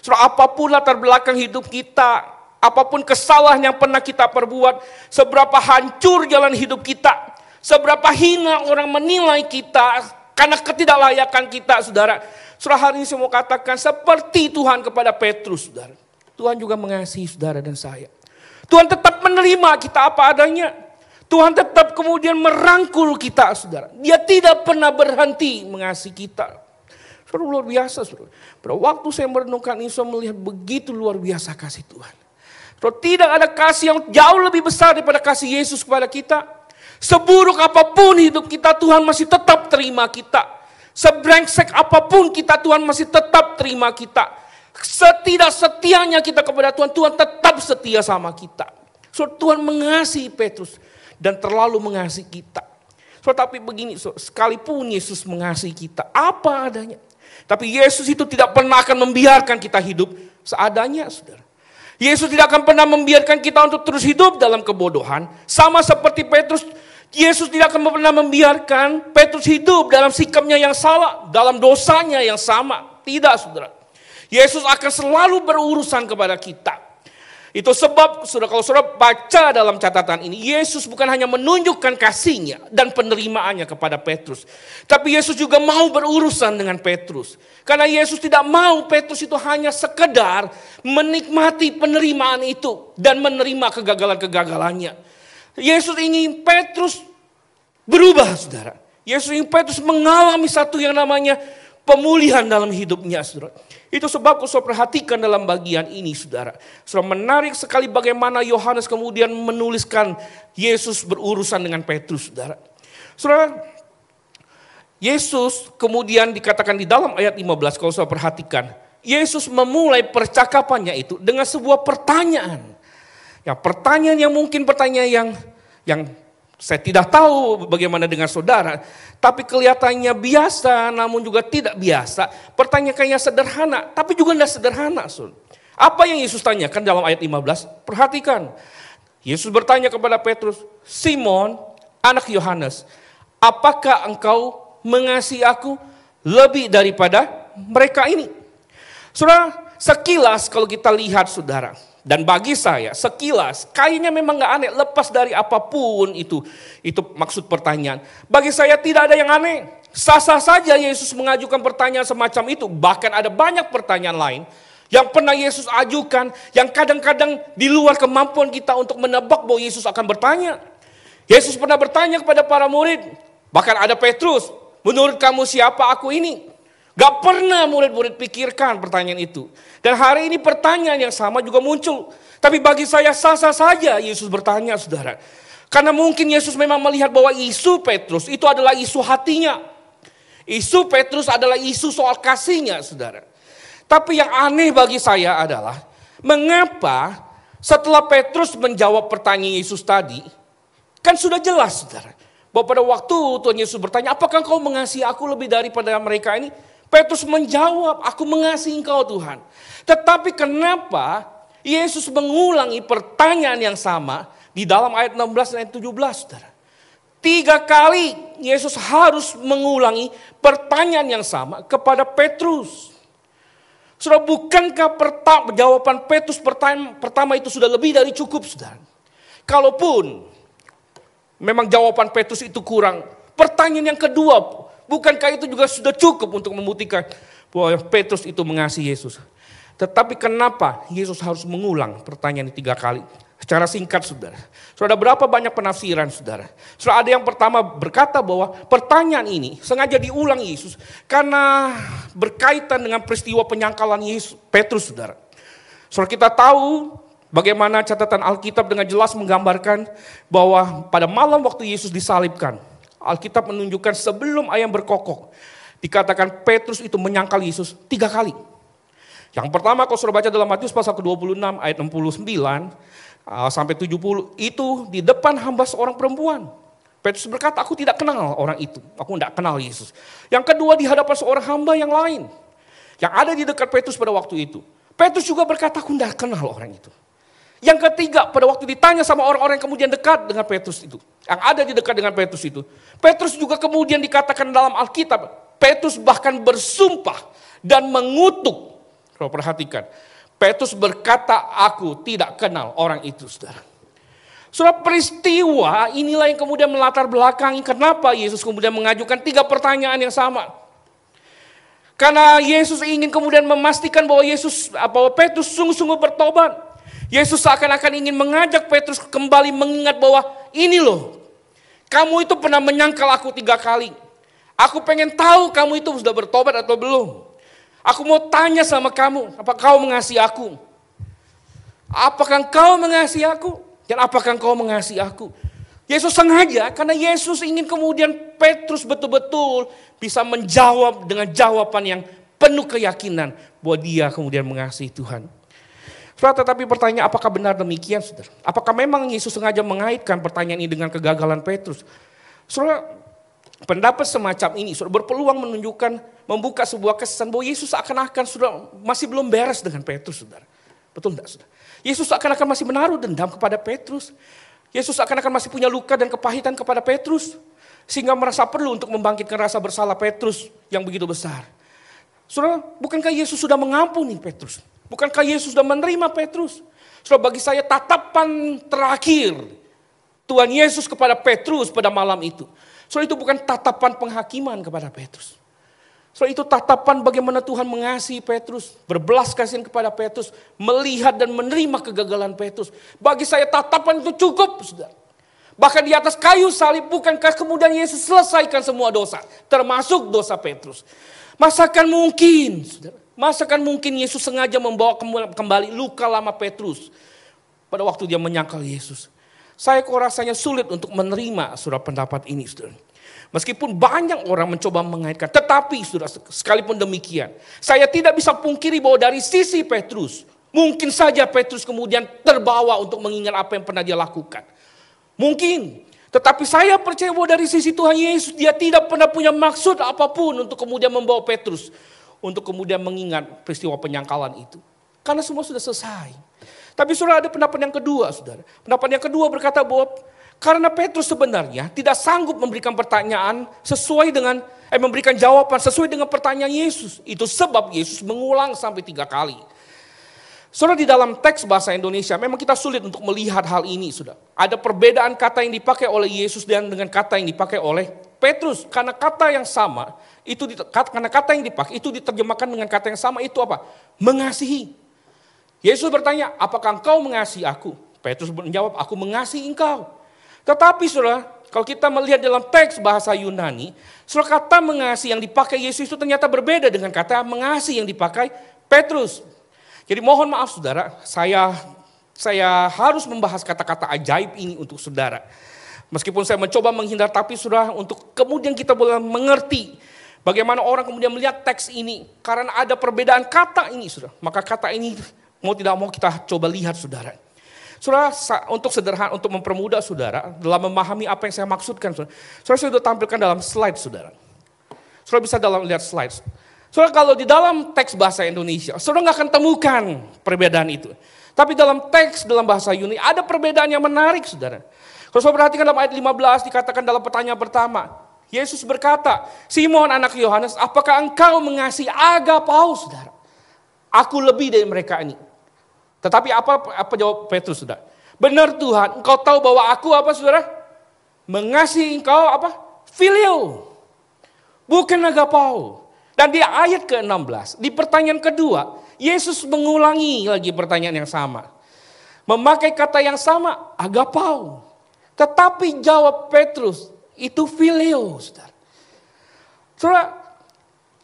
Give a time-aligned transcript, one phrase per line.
[0.00, 2.24] Saudara, apa pun latar belakang hidup kita,
[2.58, 8.88] apa pun kesalahan yang pernah kita perbuat, seberapa hancur jalan hidup kita, seberapa hina orang
[8.90, 10.02] menilai kita
[10.34, 12.24] karena ketidaklayakan kita, saudara.
[12.58, 16.07] Saudara, hari ini saya mau katakan seperti Tuhan kepada Petrus, saudara.
[16.38, 18.06] Tuhan juga mengasihi saudara dan saya.
[18.70, 20.70] Tuhan tetap menerima kita apa adanya.
[21.26, 23.90] Tuhan tetap kemudian merangkul kita, saudara.
[23.98, 26.56] Dia tidak pernah berhenti mengasihi kita.
[27.28, 28.30] Saudara luar biasa, saudara.
[28.64, 32.14] Pada waktu saya merenungkan ini, saya melihat begitu luar biasa kasih Tuhan.
[32.80, 36.46] Saudara, tidak ada kasih yang jauh lebih besar daripada kasih Yesus kepada kita.
[36.96, 40.48] Seburuk apa pun hidup kita, Tuhan masih tetap terima kita.
[40.96, 44.47] Sebrengsek apa pun kita, Tuhan masih tetap terima kita.
[44.78, 48.70] Setidak setianya kita kepada Tuhan, Tuhan tetap setia sama kita.
[49.10, 50.78] So, Tuhan mengasihi Petrus
[51.18, 52.62] dan terlalu mengasihi kita.
[53.18, 56.98] So, tapi begini, so, sekalipun Yesus mengasihi kita, apa adanya.
[57.50, 60.14] Tapi Yesus itu tidak pernah akan membiarkan kita hidup
[60.46, 61.42] seadanya, saudara.
[61.98, 65.26] Yesus tidak akan pernah membiarkan kita untuk terus hidup dalam kebodohan.
[65.50, 66.62] Sama seperti Petrus,
[67.10, 73.02] Yesus tidak akan pernah membiarkan Petrus hidup dalam sikapnya yang salah, dalam dosanya yang sama.
[73.02, 73.77] Tidak, saudara.
[74.28, 76.88] Yesus akan selalu berurusan kepada kita.
[77.48, 82.92] Itu sebab sudah kalau saudara baca dalam catatan ini, Yesus bukan hanya menunjukkan kasihnya dan
[82.92, 84.44] penerimaannya kepada Petrus.
[84.84, 87.40] Tapi Yesus juga mau berurusan dengan Petrus.
[87.64, 90.52] Karena Yesus tidak mau Petrus itu hanya sekedar
[90.84, 94.92] menikmati penerimaan itu dan menerima kegagalan-kegagalannya.
[95.56, 97.00] Yesus ingin Petrus
[97.88, 98.76] berubah saudara.
[99.08, 101.40] Yesus ingin Petrus mengalami satu yang namanya
[101.88, 103.56] pemulihan dalam hidupnya saudara.
[103.88, 106.52] Itu sebab saya perhatikan dalam bagian ini saudara.
[106.84, 110.12] Saudara menarik sekali bagaimana Yohanes kemudian menuliskan
[110.52, 112.60] Yesus berurusan dengan Petrus saudara.
[113.16, 113.64] Saudara,
[115.00, 118.68] Yesus kemudian dikatakan di dalam ayat 15 kalau saya perhatikan.
[119.00, 122.76] Yesus memulai percakapannya itu dengan sebuah pertanyaan.
[123.46, 125.28] Ya pertanyaan yang mungkin pertanyaan yang
[125.88, 126.00] yang
[126.58, 128.82] saya tidak tahu bagaimana dengan saudara,
[129.22, 132.26] tapi kelihatannya biasa namun juga tidak biasa.
[132.58, 135.06] Pertanyaannya sederhana, tapi juga tidak sederhana.
[135.78, 137.86] Apa yang Yesus tanyakan dalam ayat 15?
[137.86, 138.50] Perhatikan.
[139.22, 141.62] Yesus bertanya kepada Petrus, Simon,
[142.02, 142.82] anak Yohanes,
[143.38, 145.78] apakah engkau mengasihi aku
[146.26, 148.26] lebih daripada mereka ini?
[149.14, 155.12] Saudara, sekilas kalau kita lihat saudara, dan bagi saya sekilas kayaknya memang nggak aneh lepas
[155.12, 156.40] dari apa pun itu
[156.80, 158.00] itu maksud pertanyaan.
[158.24, 159.68] Bagi saya tidak ada yang aneh.
[159.92, 162.64] Sah-sah saja Yesus mengajukan pertanyaan semacam itu.
[162.64, 164.42] Bahkan ada banyak pertanyaan lain
[164.88, 170.04] yang pernah Yesus ajukan yang kadang-kadang di luar kemampuan kita untuk menebak bahwa Yesus akan
[170.08, 170.56] bertanya.
[171.28, 173.04] Yesus pernah bertanya kepada para murid,
[173.52, 174.48] bahkan ada Petrus,
[174.80, 176.48] menurut kamu siapa aku ini?
[176.98, 179.46] Gak pernah murid-murid pikirkan pertanyaan itu.
[179.78, 182.10] Dan hari ini pertanyaan yang sama juga muncul.
[182.42, 185.14] Tapi bagi saya sah-sah saja Yesus bertanya saudara.
[185.70, 189.62] Karena mungkin Yesus memang melihat bahwa isu Petrus itu adalah isu hatinya.
[190.42, 193.22] Isu Petrus adalah isu soal kasihnya saudara.
[193.86, 195.78] Tapi yang aneh bagi saya adalah
[196.18, 197.14] mengapa
[197.62, 200.18] setelah Petrus menjawab pertanyaan Yesus tadi,
[200.98, 202.10] kan sudah jelas saudara.
[202.50, 206.48] Bahwa pada waktu Tuhan Yesus bertanya, apakah kau mengasihi aku lebih daripada mereka ini?
[206.88, 209.40] Petrus menjawab, aku mengasihi engkau Tuhan.
[209.84, 211.28] Tetapi kenapa
[211.60, 215.84] Yesus mengulangi pertanyaan yang sama di dalam ayat 16 dan ayat 17,
[216.16, 216.50] saudara.
[217.18, 220.08] Tiga kali Yesus harus mengulangi
[220.40, 222.94] pertanyaan yang sama kepada Petrus.
[223.98, 224.94] Saudara, bukankah
[225.52, 228.80] jawaban Petrus pertama, pertama itu sudah lebih dari cukup, saudara?
[229.44, 230.24] Kalaupun
[231.42, 233.02] memang jawaban Petrus itu kurang,
[233.34, 237.04] pertanyaan yang kedua Bukankah itu juga sudah cukup untuk membuktikan
[237.52, 239.20] bahwa Petrus itu mengasihi Yesus?
[239.78, 243.04] Tetapi kenapa Yesus harus mengulang pertanyaan ini tiga kali?
[243.38, 244.34] Secara singkat saudara.
[244.74, 246.50] Sudah berapa banyak penafsiran saudara?
[246.74, 250.74] Sudah ada yang pertama berkata bahwa pertanyaan ini sengaja diulang Yesus.
[251.06, 251.70] Karena
[252.18, 255.14] berkaitan dengan peristiwa penyangkalan Yesus, Petrus saudara.
[255.86, 256.98] Saudara kita tahu
[257.30, 259.86] bagaimana catatan Alkitab dengan jelas menggambarkan
[260.26, 262.58] bahwa pada malam waktu Yesus disalibkan.
[262.98, 265.30] Alkitab menunjukkan sebelum ayam berkokok.
[265.78, 268.34] Dikatakan Petrus itu menyangkal Yesus tiga kali.
[269.30, 272.26] Yang pertama kalau sudah baca dalam Matius pasal ke-26 ayat 69
[273.28, 276.48] uh, sampai 70 itu di depan hamba seorang perempuan.
[276.98, 278.82] Petrus berkata, aku tidak kenal orang itu.
[278.98, 279.94] Aku tidak kenal Yesus.
[280.26, 282.26] Yang kedua di hadapan seorang hamba yang lain.
[282.98, 284.58] Yang ada di dekat Petrus pada waktu itu.
[284.98, 286.90] Petrus juga berkata, aku tidak kenal orang itu.
[287.62, 290.98] Yang ketiga, pada waktu ditanya sama orang-orang yang kemudian dekat dengan Petrus itu,
[291.28, 292.64] yang ada di dekat dengan Petrus itu,
[293.04, 295.28] Petrus juga kemudian dikatakan dalam Alkitab,
[295.60, 297.28] Petrus bahkan bersumpah
[297.60, 298.80] dan mengutuk.
[299.20, 299.84] Kalau perhatikan,
[300.40, 303.60] Petrus berkata, aku tidak kenal orang itu, saudara.
[304.48, 310.48] Saudara peristiwa inilah yang kemudian melatar belakangi kenapa Yesus kemudian mengajukan tiga pertanyaan yang sama.
[311.98, 316.67] Karena Yesus ingin kemudian memastikan bahwa Yesus, bahwa Petrus sungguh-sungguh bertobat.
[317.08, 321.16] Yesus seakan-akan ingin mengajak Petrus kembali mengingat bahwa ini loh,
[321.88, 323.92] kamu itu pernah menyangkal aku tiga kali.
[324.52, 327.24] Aku pengen tahu kamu itu sudah bertobat atau belum.
[327.80, 330.60] Aku mau tanya sama kamu, apa kau mengasihi aku?
[331.88, 333.56] Apakah kau mengasihi aku?
[333.88, 335.32] Dan apakah kau mengasihi aku?
[335.88, 342.00] Yesus sengaja karena Yesus ingin kemudian Petrus betul-betul bisa menjawab dengan jawaban yang
[342.36, 343.32] penuh keyakinan
[343.64, 345.37] bahwa dia kemudian mengasihi Tuhan.
[346.18, 348.26] Saudara, tetapi pertanyaan apakah benar demikian, saudara?
[348.42, 351.86] Apakah memang Yesus sengaja mengaitkan pertanyaan ini dengan kegagalan Petrus?
[352.50, 352.82] Saudara,
[353.62, 358.50] pendapat semacam ini saudara berpeluang menunjukkan, membuka sebuah kesan bahwa Yesus akan-akan sudah
[358.82, 360.42] masih belum beres dengan Petrus, saudara.
[360.90, 361.50] Betul tidak, saudara?
[361.86, 364.10] Yesus akan-akan masih menaruh dendam kepada Petrus.
[364.74, 367.38] Yesus akan-akan masih punya luka dan kepahitan kepada Petrus.
[367.86, 371.46] Sehingga merasa perlu untuk membangkitkan rasa bersalah Petrus yang begitu besar.
[372.26, 374.58] Saudara, bukankah Yesus sudah mengampuni Petrus?
[374.88, 376.64] Bukankah Yesus sudah menerima Petrus?
[377.04, 379.36] Saudara, bagi saya tatapan terakhir
[380.28, 382.48] Tuhan Yesus kepada Petrus pada malam itu.
[382.88, 385.36] Saudara, itu bukan tatapan penghakiman kepada Petrus.
[386.16, 392.32] Saudara, itu tatapan bagaimana Tuhan mengasihi Petrus, berbelas kasihan kepada Petrus, melihat dan menerima kegagalan
[392.32, 392.72] Petrus.
[392.96, 394.96] Bagi saya tatapan itu cukup, Saudara.
[395.58, 399.18] Bahkan di atas kayu salib bukankah kemudian Yesus selesaikan semua dosa,
[399.50, 400.86] termasuk dosa Petrus.
[401.34, 404.94] Masakan mungkin, saudara, masakan mungkin Yesus sengaja membawa
[405.34, 406.94] kembali luka lama Petrus
[407.66, 409.10] pada waktu dia menyangkal Yesus.
[409.58, 412.78] Saya kok rasanya sulit untuk menerima surat pendapat ini, saudara.
[413.34, 419.18] Meskipun banyak orang mencoba mengaitkan, tetapi sudah sekalipun demikian, saya tidak bisa pungkiri bahwa dari
[419.18, 420.22] sisi Petrus,
[420.54, 424.46] mungkin saja Petrus kemudian terbawa untuk mengingat apa yang pernah dia lakukan.
[425.18, 430.08] Mungkin tetapi saya percaya bahwa dari sisi Tuhan Yesus dia tidak pernah punya maksud apa
[430.08, 431.68] pun untuk kemudian membawa Petrus
[432.18, 434.58] untuk kemudian mengingat peristiwa penyangkalan itu.
[435.06, 436.12] Karena semua sudah selesai.
[436.78, 438.42] Tapi saudara ada pendapat yang kedua saudara.
[438.62, 439.90] Pendapat yang kedua berkata bahwa
[440.38, 444.38] karena Petrus sebenarnya tidak sanggup memberikan pertanyaan sesuai dengan
[444.70, 447.02] eh memberikan jawaban sesuai dengan pertanyaan Yesus.
[447.02, 449.34] Itu sebab Yesus mengulang sampai tiga kali.
[450.48, 454.16] Saudara di dalam teks bahasa Indonesia memang kita sulit untuk melihat hal ini sudah.
[454.32, 458.66] Ada perbedaan kata yang dipakai oleh Yesus dan dengan kata yang dipakai oleh Petrus.
[458.68, 463.24] Karena kata yang sama itu karena kata yang dipakai itu diterjemahkan dengan kata yang sama
[463.24, 463.64] itu apa?
[463.96, 464.74] Mengasihi.
[465.58, 467.74] Yesus bertanya, apakah engkau mengasihi aku?
[467.98, 469.90] Petrus menjawab, aku mengasihi engkau.
[470.46, 473.74] Tetapi saudara, kalau kita melihat dalam teks bahasa Yunani,
[474.06, 478.30] saudara kata mengasihi yang dipakai Yesus itu ternyata berbeda dengan kata mengasihi yang dipakai
[478.70, 479.24] Petrus.
[479.88, 481.56] Jadi mohon maaf saudara, saya
[482.12, 485.24] saya harus membahas kata-kata ajaib ini untuk saudara.
[485.88, 489.80] Meskipun saya mencoba menghindar, tapi sudah untuk kemudian kita boleh mengerti
[490.20, 492.04] bagaimana orang kemudian melihat teks ini.
[492.20, 494.12] Karena ada perbedaan kata ini, sudah.
[494.20, 495.00] Maka kata ini
[495.40, 497.16] mau tidak mau kita coba lihat, saudara.
[497.80, 498.12] Saudara,
[498.50, 502.12] untuk sederhana, untuk mempermudah saudara dalam memahami apa yang saya maksudkan, saudara.
[502.44, 504.10] Saudara sudah tampilkan dalam slide, saudara.
[505.08, 506.20] Saudara bisa dalam lihat slide.
[506.68, 509.84] Saudara kalau di dalam teks bahasa Indonesia, saudara nggak akan temukan
[510.20, 510.92] perbedaan itu.
[511.32, 514.60] Tapi dalam teks dalam bahasa Yunani ada perbedaan yang menarik saudara.
[515.08, 517.82] Kalau saudara perhatikan dalam ayat 15 dikatakan dalam pertanyaan pertama.
[518.28, 523.08] Yesus berkata, Simon anak Yohanes, apakah engkau mengasihi agapau saudara?
[523.88, 525.16] Aku lebih dari mereka ini.
[526.04, 527.80] Tetapi apa apa jawab Petrus saudara?
[528.20, 530.44] Benar Tuhan, engkau tahu bahwa aku apa saudara?
[531.24, 532.52] Mengasihi engkau apa?
[532.92, 533.64] Filio.
[534.68, 535.88] Bukan agapau.
[536.12, 541.46] Dan di ayat ke-16, di pertanyaan kedua, Yesus mengulangi lagi pertanyaan yang sama.
[542.28, 544.67] Memakai kata yang sama, agapau.
[545.18, 548.54] Tetapi jawab Petrus, itu filio, saudara.
[549.74, 550.02] Saudara,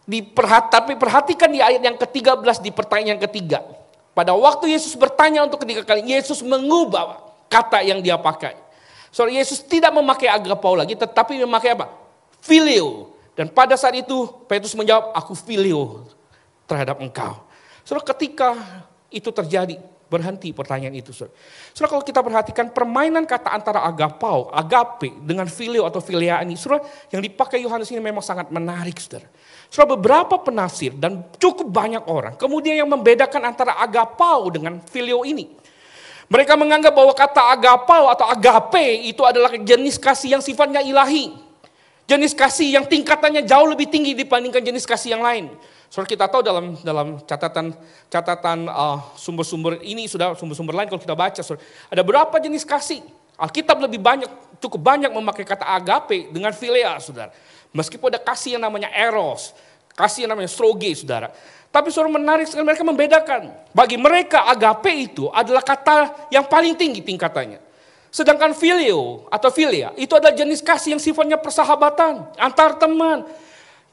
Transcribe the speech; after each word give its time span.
diperhat, 0.07 0.71
tapi 0.71 0.95
perhatikan 0.95 1.51
di 1.51 1.59
ayat 1.59 1.83
yang 1.83 1.99
ke-13 1.99 2.63
di 2.63 2.71
pertanyaan 2.71 3.19
ketiga. 3.19 3.67
Pada 4.15 4.31
waktu 4.39 4.71
Yesus 4.71 4.95
bertanya 4.95 5.43
untuk 5.43 5.67
ketiga 5.67 5.83
kali, 5.83 6.07
Yesus 6.07 6.47
mengubah 6.47 7.27
kata 7.51 7.83
yang 7.83 7.99
dia 7.99 8.15
pakai. 8.15 8.55
Saudara, 9.11 9.35
Yesus 9.35 9.59
tidak 9.67 9.91
memakai 9.91 10.31
agapau 10.31 10.79
lagi, 10.79 10.95
tetapi 10.95 11.43
memakai 11.43 11.75
apa? 11.75 11.91
Filio. 12.39 13.11
Dan 13.35 13.51
pada 13.51 13.75
saat 13.75 13.99
itu 13.99 14.31
Petrus 14.47 14.79
menjawab, 14.79 15.11
aku 15.11 15.35
filio 15.35 16.07
terhadap 16.71 17.03
engkau. 17.03 17.43
Saudara 17.83 18.07
ketika 18.15 18.55
itu 19.11 19.27
terjadi, 19.35 19.83
berhenti 20.15 20.55
pertanyaan 20.55 20.95
itu. 20.95 21.11
Saudara. 21.11 21.35
saudara 21.75 21.91
kalau 21.91 22.05
kita 22.07 22.21
perhatikan 22.23 22.71
permainan 22.71 23.27
kata 23.27 23.51
antara 23.51 23.83
agapau, 23.83 24.55
agape 24.55 25.11
dengan 25.27 25.51
filio 25.51 25.83
atau 25.83 25.99
filia 25.99 26.39
ini, 26.47 26.55
saudara 26.55 26.87
yang 27.11 27.19
dipakai 27.19 27.59
Yohanes 27.67 27.91
ini 27.91 27.99
memang 27.99 28.23
sangat 28.23 28.55
menarik 28.55 28.95
saudara. 29.03 29.27
Saudara 29.67 29.99
beberapa 29.99 30.39
penafsir 30.39 30.95
dan 30.95 31.27
cukup 31.43 31.67
banyak 31.67 32.07
orang 32.07 32.39
kemudian 32.39 32.79
yang 32.79 32.87
membedakan 32.87 33.43
antara 33.43 33.75
agapau 33.83 34.47
dengan 34.55 34.79
filio 34.87 35.27
ini. 35.27 35.51
Mereka 36.31 36.57
menganggap 36.57 36.97
bahwa 36.97 37.13
kata 37.13 37.53
agapau 37.53 38.09
atau 38.09 38.25
agape 38.31 39.05
itu 39.11 39.21
adalah 39.27 39.53
jenis 39.61 40.01
kasih 40.01 40.39
yang 40.39 40.43
sifatnya 40.43 40.81
ilahi. 40.81 41.37
Jenis 42.05 42.37
kasih 42.37 42.81
yang 42.81 42.85
tingkatannya 42.85 43.49
jauh 43.49 43.65
lebih 43.65 43.89
tinggi 43.89 44.13
dibandingkan 44.13 44.61
jenis 44.61 44.85
kasih 44.85 45.17
yang 45.17 45.25
lain. 45.25 45.53
Soalnya 45.93 46.11
kita 46.11 46.27
tahu 46.27 46.43
dalam 46.43 46.75
dalam 46.83 47.21
catatan 47.23 47.75
catatan 48.11 48.67
uh, 48.67 48.99
sumber-sumber 49.15 49.79
ini 49.85 50.11
sudah 50.11 50.35
sumber-sumber 50.35 50.75
lain 50.75 50.89
kalau 50.91 51.03
kita 51.03 51.15
baca, 51.15 51.41
saudara, 51.41 51.63
ada 51.91 52.03
berapa 52.03 52.37
jenis 52.41 52.67
kasih? 52.67 53.03
Alkitab 53.35 53.83
lebih 53.83 53.99
banyak, 53.99 54.31
cukup 54.63 54.79
banyak 54.79 55.11
memakai 55.11 55.43
kata 55.43 55.67
agape 55.67 56.31
dengan 56.31 56.55
philia, 56.55 56.99
saudara. 57.03 57.35
Meskipun 57.75 58.15
ada 58.15 58.23
kasih 58.23 58.59
yang 58.59 58.63
namanya 58.63 58.87
eros, 58.95 59.51
Kasih 59.95 60.27
yang 60.27 60.35
namanya 60.35 60.51
stroge, 60.51 60.91
saudara. 60.99 61.31
Tapi 61.71 61.91
saudara 61.95 62.19
menarik 62.19 62.51
sekali 62.51 62.67
mereka 62.67 62.83
membedakan. 62.83 63.55
Bagi 63.71 63.95
mereka 63.95 64.43
agape 64.51 64.91
itu 64.91 65.31
adalah 65.31 65.63
kata 65.63 66.31
yang 66.35 66.51
paling 66.51 66.75
tinggi 66.75 66.99
tingkatannya. 66.99 67.63
Sedangkan 68.11 68.55
filio 68.55 69.27
atau 69.31 69.51
filia 69.51 69.91
itu 69.99 70.15
adalah 70.15 70.35
jenis 70.35 70.63
kasih 70.63 70.99
yang 70.99 71.03
sifatnya 71.03 71.39
persahabatan 71.39 72.27
antar 72.39 72.79
teman. 72.79 73.27